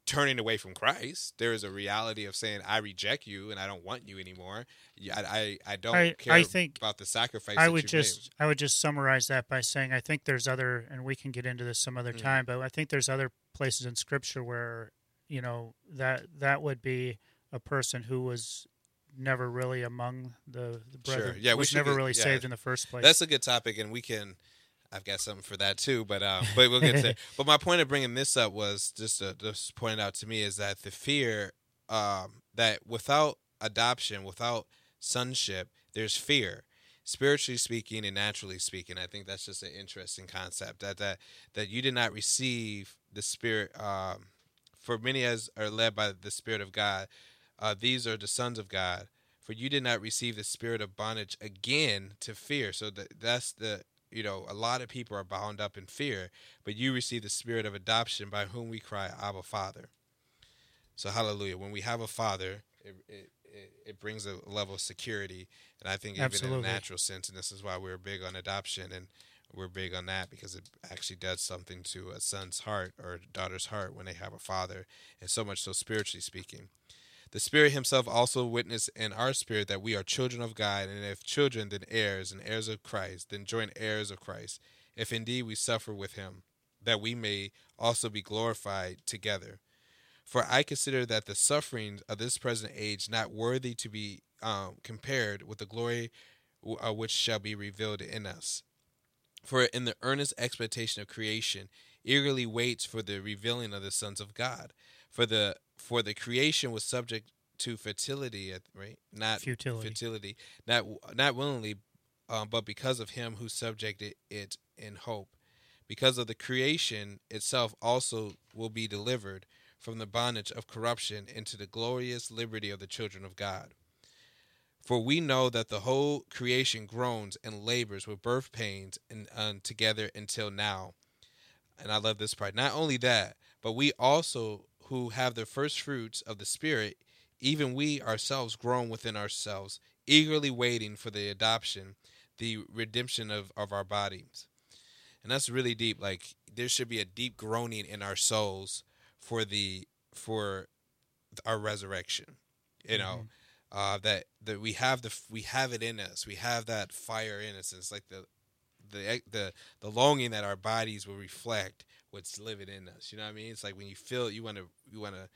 turning 0.07 0.39
away 0.39 0.57
from 0.57 0.73
christ 0.73 1.35
there 1.39 1.53
is 1.53 1.65
a 1.65 1.71
reality 1.71 2.25
of 2.25 2.37
saying 2.37 2.61
i 2.67 2.79
reject 2.79 3.27
you 3.27 3.51
and 3.51 3.59
i 3.59 3.67
don't 3.67 3.85
want 3.85 4.09
you 4.09 4.19
anymore 4.19 4.65
i 5.15 5.21
i, 5.67 5.73
I 5.73 5.77
don't 5.77 5.95
I- 5.97 6.13
care 6.13 6.33
I 6.33 6.43
think 6.45 6.79
about 6.79 6.99
the 6.99 7.07
sacrifice 7.07 7.57
I 7.59 7.69
would 7.69 7.87
just 7.89 8.31
I 8.39 8.47
would 8.47 8.59
just 8.59 8.81
summarize 8.81 9.27
that 9.27 9.49
by 9.49 9.61
saying 9.61 9.93
I 9.93 10.01
think 10.01 10.25
there's 10.25 10.47
other 10.47 10.87
and 10.91 11.05
we 11.05 11.17
can 11.17 11.33
get 11.33 11.45
into 11.45 11.65
this 11.65 11.79
some 11.79 11.99
other 11.99 12.13
Mhm. 12.13 12.23
time, 12.23 12.45
but 12.47 12.61
I 12.61 12.69
think 12.69 12.89
there's 12.89 13.09
other 13.09 13.31
places 13.55 13.85
in 13.87 13.97
scripture 13.97 14.43
where, 14.45 14.93
you 15.29 15.41
know, 15.43 15.75
that 15.93 16.27
that 16.39 16.63
would 16.63 16.81
be 16.83 17.19
a 17.53 17.59
person 17.59 18.05
who 18.05 18.21
was 18.23 18.67
never 19.19 19.51
really 19.51 19.83
among 19.83 20.35
the, 20.47 20.83
the 20.91 20.99
Sure. 21.05 21.17
brethren. 21.17 21.37
Yeah, 21.41 21.55
we 21.55 21.59
was 21.59 21.75
never 21.75 21.91
get- 21.93 21.97
really 21.97 22.13
yeah. 22.13 22.23
saved 22.25 22.45
in 22.45 22.51
the 22.51 22.57
first 22.57 22.91
place. 22.91 23.03
That's 23.03 23.21
a 23.23 23.27
good 23.27 23.43
topic, 23.43 23.79
and 23.79 23.91
we 23.91 24.03
can. 24.03 24.37
I've 24.93 25.05
got 25.05 25.21
something 25.21 25.43
for 25.43 25.57
that 25.57 25.77
too, 25.77 26.05
but 26.05 26.23
uh, 26.23 26.43
but 26.55 26.71
we'll 26.71 26.81
get 26.81 27.03
to. 27.03 27.15
But 27.37 27.47
my 27.47 27.57
point 27.57 27.81
of 27.81 27.89
bringing 27.89 28.15
this 28.15 28.37
up 28.37 28.53
was 28.53 28.93
just 28.97 29.19
to, 29.19 29.35
just 29.35 29.75
pointed 29.75 30.01
out 30.01 30.15
to 30.15 30.27
me 30.27 30.43
is 30.43 30.57
that 30.57 30.83
the 30.83 30.91
fear 30.91 31.53
um, 31.89 32.43
that 32.55 32.87
without 32.87 33.39
adoption, 33.61 34.25
without 34.25 34.67
sonship, 34.99 35.69
there's 35.95 36.17
fear. 36.17 36.65
Spiritually 37.05 37.57
speaking 37.57 38.05
and 38.05 38.17
naturally 38.17 38.59
speaking, 38.59 38.99
I 38.99 39.07
think 39.07 39.27
that's 39.27 39.47
just 39.47 39.63
an 39.63 39.71
interesting 39.79 40.27
concept. 40.27 40.81
That 40.81 40.97
that 40.97 41.19
that 41.55 41.69
you 41.69 41.81
did 41.83 41.95
not 41.95 42.13
receive 42.13 42.97
the 43.13 43.23
spirit. 43.23 43.71
Um, 43.81 44.27
for 44.79 44.99
many 44.99 45.25
as 45.25 45.51
are 45.57 45.71
led 45.71 45.95
by 45.95 46.13
the 46.21 46.31
spirit 46.31 46.61
of 46.61 46.73
God, 46.73 47.09
uh, 47.59 47.75
these 47.79 48.07
are 48.07 48.17
the 48.17 48.27
sons 48.27 48.59
of 48.59 48.69
God 48.69 49.09
for 49.47 49.53
you 49.53 49.69
did 49.69 49.85
not 49.85 50.01
receive 50.01 50.35
the 50.35 50.43
spirit 50.43 50.81
of 50.81 50.97
bondage 50.97 51.39
again 51.41 52.15
to 52.19 52.35
fear 52.35 52.73
so 52.73 52.91
that 52.91 53.21
that's 53.21 53.53
the 53.53 53.83
you 54.17 54.23
know 54.23 54.47
a 54.49 54.55
lot 54.55 54.81
of 54.81 54.89
people 54.89 55.17
are 55.17 55.25
bound 55.25 55.61
up 55.61 55.77
in 55.77 55.85
fear 55.85 56.31
but 56.65 56.75
you 56.75 56.93
receive 56.93 57.23
the 57.23 57.29
spirit 57.29 57.67
of 57.67 57.75
adoption 57.75 58.31
by 58.31 58.47
whom 58.47 58.71
we 58.71 58.81
cry 58.81 59.11
abba 59.23 59.43
father. 59.43 59.91
So 60.97 61.11
hallelujah. 61.11 61.59
When 61.59 61.71
we 61.71 61.83
have 61.83 62.01
a 62.01 62.07
father 62.07 62.63
it, 62.83 62.97
it, 63.09 63.31
it, 63.85 64.01
brings 64.01 64.27
a 64.27 64.37
level 64.47 64.75
of 64.75 64.81
security 64.81 65.49
and 65.81 65.91
i 65.91 65.97
think 65.97 66.15
even 66.15 66.25
in 66.25 66.33
Absolutely. 66.33 66.69
a 66.69 66.73
natural 66.73 66.99
sense 66.99 67.29
and 67.29 67.37
this 67.37 67.51
is 67.51 67.63
why 67.63 67.77
we're 67.77 67.99
big 67.99 68.23
on 68.23 68.37
adoption 68.37 68.93
and 68.93 69.09
we're 69.53 69.69
big 69.69 69.95
on 69.95 70.07
that 70.07 70.31
because 70.31 70.55
it 70.55 70.71
actually 70.91 71.17
does 71.17 71.41
something 71.41 71.83
to 71.83 72.11
a 72.11 72.21
son's 72.21 72.61
heart 72.61 72.93
or 73.03 73.19
daughter's 73.33 73.67
heart 73.67 73.95
when 73.95 74.07
they 74.07 74.13
have 74.13 74.33
a 74.33 74.39
father 74.39 74.87
and 75.21 75.31
so 75.31 75.45
much 75.45 75.61
so 75.61 75.73
spiritually 75.73 76.21
speaking 76.21 76.69
the 77.37 77.41
Spirit 77.41 77.73
Himself 77.73 78.09
also 78.09 78.47
witnessed 78.47 78.89
in 78.97 79.13
our 79.13 79.35
spirit 79.35 79.69
that 79.69 79.83
we 79.83 79.95
are 79.95 80.03
children 80.03 80.41
of 80.41 80.55
God, 80.55 80.89
and 80.89 81.05
if 81.05 81.23
children, 81.23 81.69
then 81.69 81.85
heirs, 81.91 82.33
and 82.33 82.41
heirs 82.43 82.67
of 82.67 82.83
Christ, 82.83 83.29
then 83.29 83.45
joint 83.45 83.75
heirs 83.77 84.11
of 84.11 84.21
Christ, 84.21 84.59
if 84.97 85.13
indeed 85.13 85.43
we 85.43 85.55
suffer 85.55 85.93
with 85.93 86.15
Him, 86.15 86.45
that 86.83 86.99
we 86.99 87.15
may 87.15 87.51
also 87.79 88.09
be 88.09 88.23
glorified 88.23 89.03
together. 89.05 89.61
For 90.25 90.47
I 90.49 90.63
consider 90.63 91.05
that 91.05 91.27
the 91.27 91.35
sufferings 91.35 92.01
of 92.09 92.17
this 92.17 92.39
present 92.39 92.73
age 92.75 93.11
not 93.11 93.35
worthy 93.35 93.75
to 93.75 93.91
be 93.91 94.23
um, 94.43 94.77
compared 94.83 95.43
with 95.43 95.59
the 95.59 95.67
glory 95.67 96.11
uh, 96.67 96.95
which 96.95 97.11
shall 97.11 97.39
be 97.39 97.55
revealed 97.55 98.01
in 98.01 98.25
us. 98.25 98.63
For 99.45 99.65
in 99.65 99.85
the 99.85 99.97
earnest 100.01 100.33
expectation 100.39 101.03
of 101.03 101.09
creation, 101.09 101.69
eagerly 102.07 102.47
waits 102.47 102.85
for 102.87 103.03
the 103.03 103.21
revealing 103.21 103.75
of 103.75 103.83
the 103.83 103.91
sons 103.91 104.21
of 104.21 104.33
God. 104.33 104.73
For 105.11 105.27
the 105.27 105.57
for 105.77 106.03
the 106.03 106.15
creation 106.15 106.73
was 106.73 106.85
subject 106.85 107.31
to 107.59 107.77
fertility, 107.77 108.53
right? 108.75 108.99
Not 109.13 109.41
Futility. 109.41 109.87
futility, 109.89 110.37
not 110.67 110.85
not 111.15 111.35
willingly, 111.35 111.77
um, 112.29 112.49
but 112.49 112.65
because 112.65 113.01
of 113.01 113.11
him 113.11 113.37
who 113.37 113.49
subjected 113.49 114.15
it 114.31 114.57
in 114.79 114.97
hope. 114.97 115.29
Because 115.89 116.19
of 116.19 116.27
the 116.27 116.35
creation 116.35 117.21
itself 117.31 117.75
also 117.81 118.33
will 118.55 118.71
be 118.71 118.89
delivered 118.89 119.47
from 119.79 119.99
the 119.99 120.07
bondage 120.07 120.51
of 120.51 120.67
corruption 120.67 121.27
into 121.33 121.57
the 121.57 121.67
glorious 121.67 122.31
liberty 122.31 122.71
of 122.71 122.81
the 122.81 122.87
children 122.89 123.25
of 123.25 123.37
God. 123.37 123.69
For 124.85 124.99
we 124.99 125.21
know 125.21 125.49
that 125.51 125.69
the 125.69 125.81
whole 125.81 126.25
creation 126.31 126.87
groans 126.87 127.37
and 127.45 127.65
labors 127.65 128.07
with 128.07 128.23
birth 128.23 128.53
pains 128.53 128.99
and 129.11 129.29
um, 129.35 129.61
together 129.63 130.11
until 130.15 130.51
now. 130.51 130.95
And 131.79 131.93
I 131.93 131.99
love 131.99 132.19
this 132.19 132.35
part. 132.35 132.55
Not 132.55 132.75
only 132.75 132.97
that, 132.99 133.37
but 133.63 133.73
we 133.73 133.93
also 133.99 134.65
who 134.85 135.11
have 135.11 135.35
the 135.35 135.47
first 135.47 135.81
fruits 135.81 136.23
of 136.23 136.39
the 136.39 136.47
Spirit, 136.47 136.97
even 137.41 137.75
we 137.75 138.01
ourselves 138.01 138.57
groan 138.57 138.89
within 138.89 139.17
ourselves, 139.17 139.81
eagerly 140.07 140.51
waiting 140.51 140.97
for 140.97 141.11
the 141.11 141.29
adoption, 141.29 141.97
the 142.39 142.59
redemption 142.73 143.31
of, 143.31 143.53
of 143.57 143.73
our 143.73 143.85
bodies. 143.85 144.47
And 145.23 145.33
that's 145.33 145.49
really 145.49 145.75
deep. 145.75 146.01
Like 146.01 146.37
there 146.53 146.69
should 146.69 146.89
be 146.89 147.01
a 147.01 147.05
deep 147.05 147.37
groaning 147.37 147.85
in 147.85 148.03
our 148.03 148.17
souls 148.17 148.85
for 149.19 149.45
the 149.45 149.87
for 150.15 150.69
our 151.45 151.59
resurrection. 151.59 152.37
You 152.89 152.99
know, 152.99 153.27
uh, 153.73 153.99
that 154.05 154.25
that 154.41 154.61
we 154.61 154.75
have 154.75 155.03
the 155.03 155.13
we 155.29 155.43
have 155.43 155.73
it 155.73 155.83
in 155.83 155.99
us. 155.99 156.27
We 156.27 156.37
have 156.37 156.67
that 156.67 156.93
fire 156.93 157.41
in 157.41 157.57
us. 157.57 157.73
It's 157.77 157.91
like 157.91 158.05
the 158.09 158.27
the 158.91 159.21
the 159.31 159.53
the 159.81 159.91
longing 159.91 160.31
that 160.31 160.45
our 160.45 160.57
bodies 160.57 161.07
will 161.07 161.17
reflect 161.17 161.85
what's 162.11 162.39
living 162.41 162.69
in 162.69 162.89
us. 162.89 163.11
You 163.13 163.19
know 163.19 163.25
what 163.25 163.31
I 163.31 163.35
mean? 163.35 163.53
It's 163.53 163.65
like 163.65 163.77
when 163.77 163.87
you 163.87 163.97
feel 163.97 164.27
it, 164.27 164.35
you 164.35 164.43
want 164.43 164.59
to 164.59 164.67
you 164.91 165.01
want 165.01 165.15
to 165.15 165.29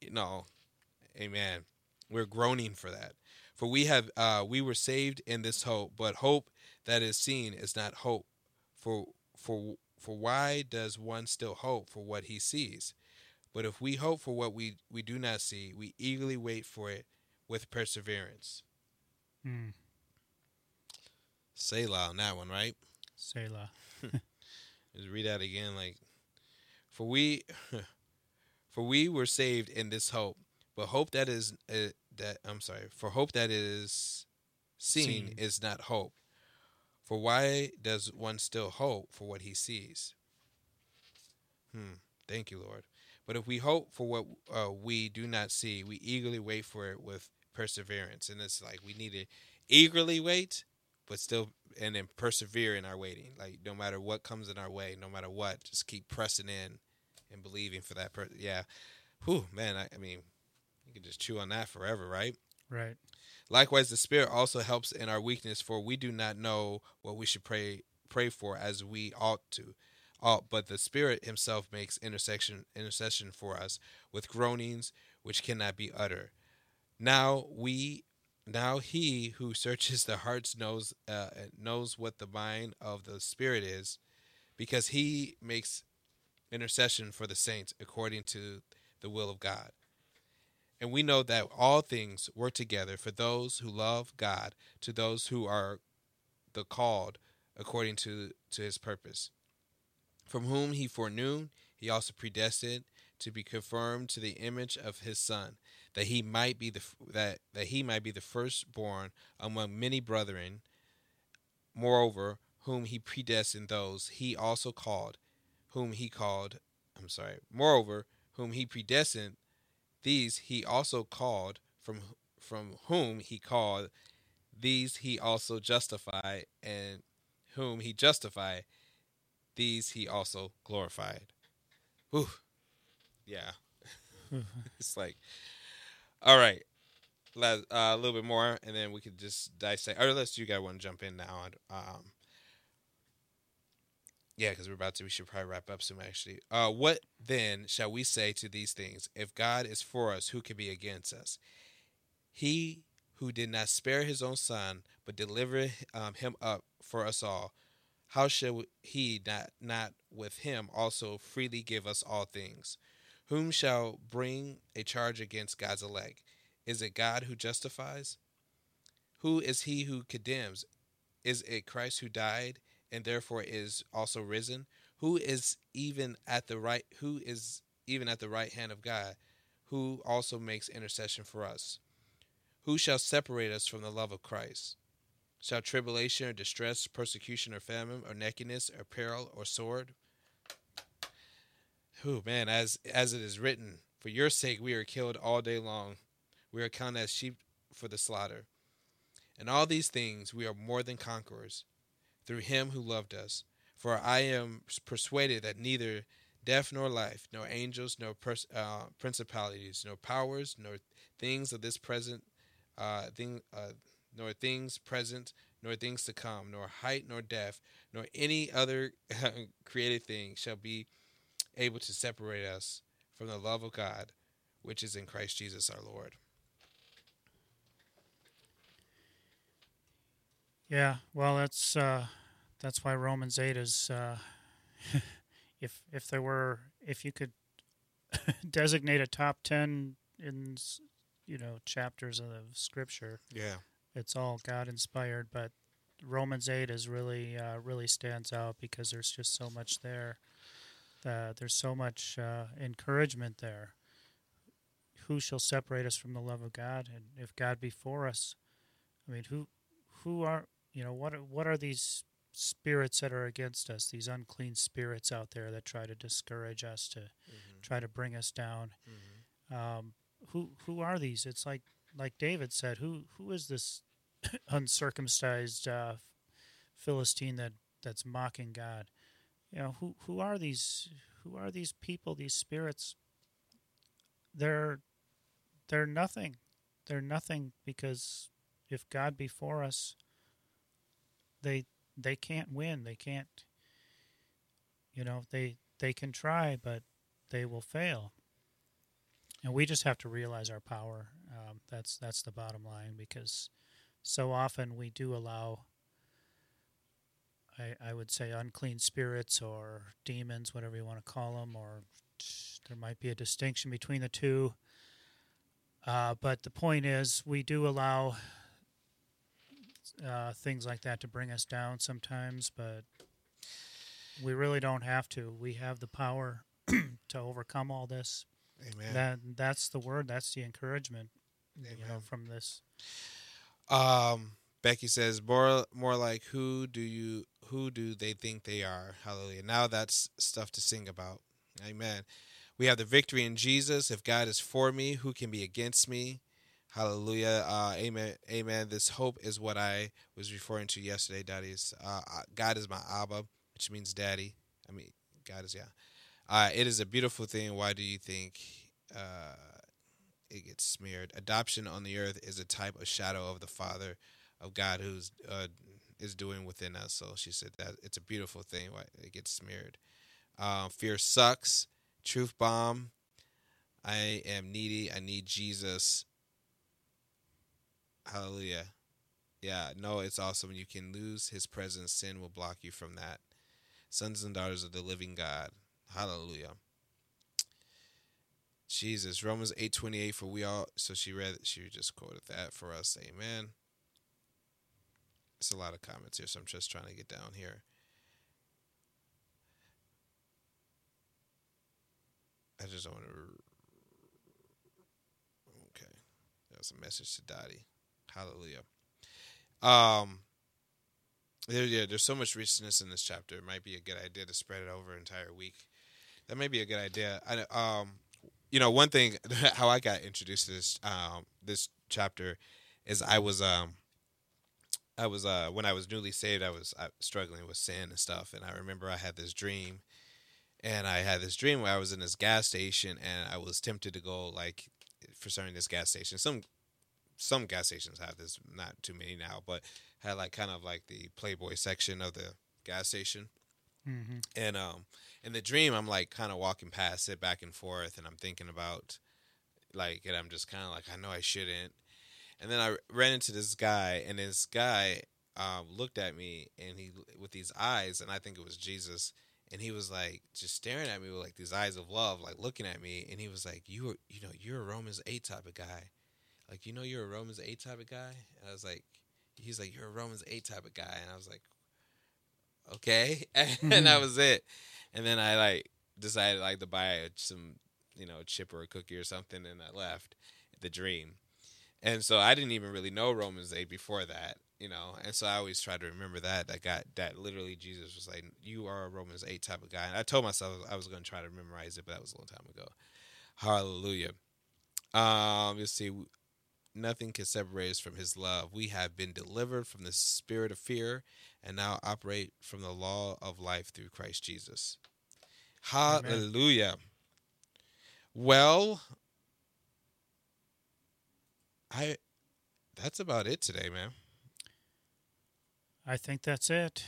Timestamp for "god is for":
149.34-150.12, 344.04-344.72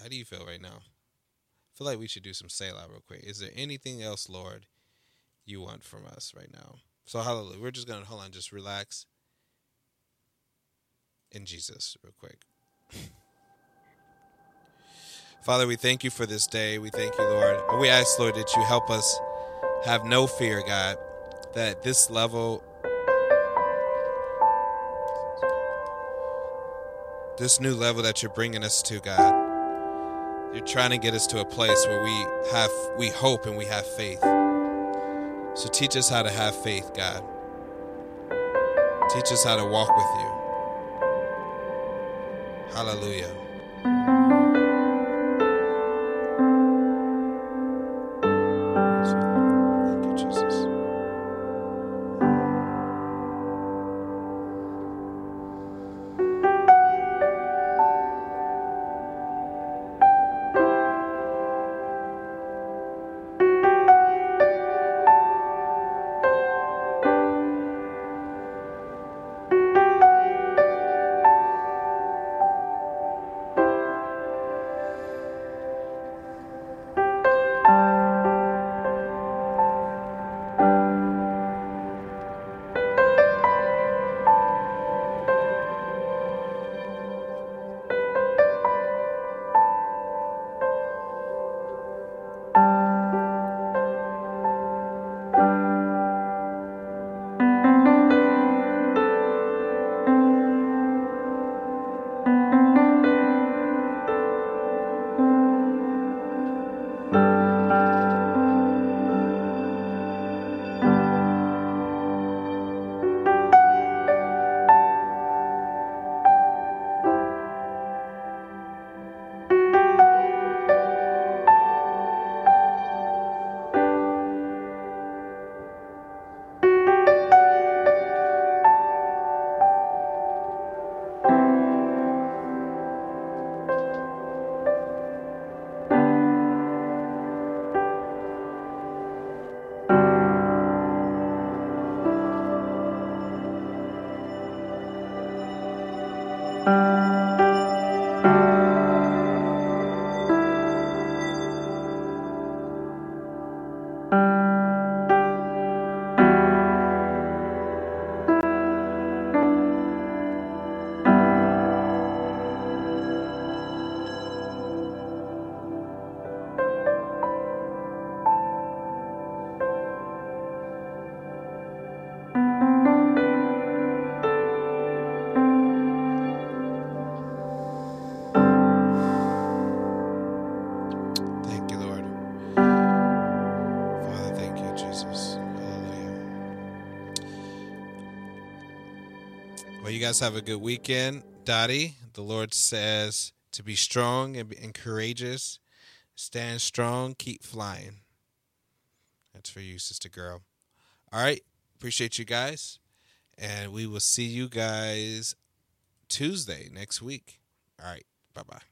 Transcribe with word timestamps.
How 0.00 0.08
do 0.08 0.16
you 0.16 0.24
feel 0.24 0.44
right 0.44 0.60
now? 0.60 0.78
I 0.78 1.72
feel 1.76 1.86
like 1.86 1.98
we 1.98 2.08
should 2.08 2.22
do 2.22 2.34
some 2.34 2.48
Selah 2.48 2.86
real 2.90 3.02
quick. 3.06 3.22
Is 3.24 3.38
there 3.38 3.50
anything 3.54 4.02
else, 4.02 4.28
Lord, 4.28 4.66
you 5.46 5.60
want 5.60 5.84
from 5.84 6.06
us 6.06 6.32
right 6.36 6.52
now? 6.52 6.76
So 7.04 7.20
hallelujah. 7.20 7.60
We're 7.60 7.70
just 7.70 7.88
gonna 7.88 8.04
hold 8.04 8.22
on, 8.22 8.30
just 8.30 8.52
relax 8.52 9.06
in 11.32 11.46
Jesus 11.46 11.96
real 12.02 12.14
quick. 12.18 12.42
Father, 15.42 15.66
we 15.66 15.76
thank 15.76 16.04
you 16.04 16.10
for 16.10 16.26
this 16.26 16.46
day. 16.46 16.78
We 16.78 16.90
thank 16.90 17.16
you, 17.16 17.24
Lord. 17.24 17.80
We 17.80 17.88
ask, 17.88 18.18
Lord, 18.18 18.34
that 18.34 18.54
you 18.54 18.62
help 18.64 18.90
us 18.90 19.18
have 19.84 20.04
no 20.04 20.26
fear, 20.26 20.62
God, 20.66 20.96
that 21.54 21.82
this 21.82 22.10
level, 22.10 22.62
this 27.40 27.58
new 27.58 27.74
level 27.74 28.02
that 28.02 28.22
you're 28.22 28.30
bringing 28.30 28.62
us 28.62 28.82
to, 28.82 29.00
God, 29.00 30.54
you're 30.54 30.66
trying 30.66 30.90
to 30.90 30.98
get 30.98 31.14
us 31.14 31.26
to 31.28 31.40
a 31.40 31.44
place 31.44 31.86
where 31.86 32.04
we 32.04 32.26
have, 32.52 32.70
we 32.98 33.08
hope 33.08 33.46
and 33.46 33.56
we 33.56 33.64
have 33.64 33.86
faith. 33.86 34.20
So 34.20 35.70
teach 35.72 35.96
us 35.96 36.10
how 36.10 36.22
to 36.22 36.30
have 36.30 36.54
faith, 36.54 36.92
God. 36.94 37.24
Teach 39.08 39.32
us 39.32 39.42
how 39.42 39.56
to 39.56 39.64
walk 39.64 39.88
with 39.96 40.06
you. 40.20 40.30
Hallelujah. 42.74 43.34
Guys 190.10 190.18
have 190.18 190.34
a 190.34 190.42
good 190.42 190.60
weekend. 190.60 191.22
Dottie, 191.44 191.94
the 192.14 192.20
Lord 192.20 192.52
says 192.52 193.32
to 193.52 193.62
be 193.62 193.76
strong 193.76 194.36
and, 194.36 194.48
be, 194.48 194.56
and 194.56 194.74
courageous. 194.74 195.60
Stand 196.16 196.60
strong, 196.60 197.14
keep 197.14 197.44
flying. 197.44 198.00
That's 199.32 199.48
for 199.48 199.60
you, 199.60 199.78
sister 199.78 200.08
girl. 200.08 200.42
All 201.12 201.22
right. 201.22 201.42
Appreciate 201.76 202.18
you 202.18 202.24
guys. 202.24 202.80
And 203.38 203.72
we 203.72 203.86
will 203.86 204.00
see 204.00 204.24
you 204.24 204.48
guys 204.48 205.36
Tuesday 206.08 206.68
next 206.74 207.00
week. 207.00 207.38
All 207.80 207.88
right. 207.88 208.04
Bye 208.34 208.42
bye. 208.48 208.69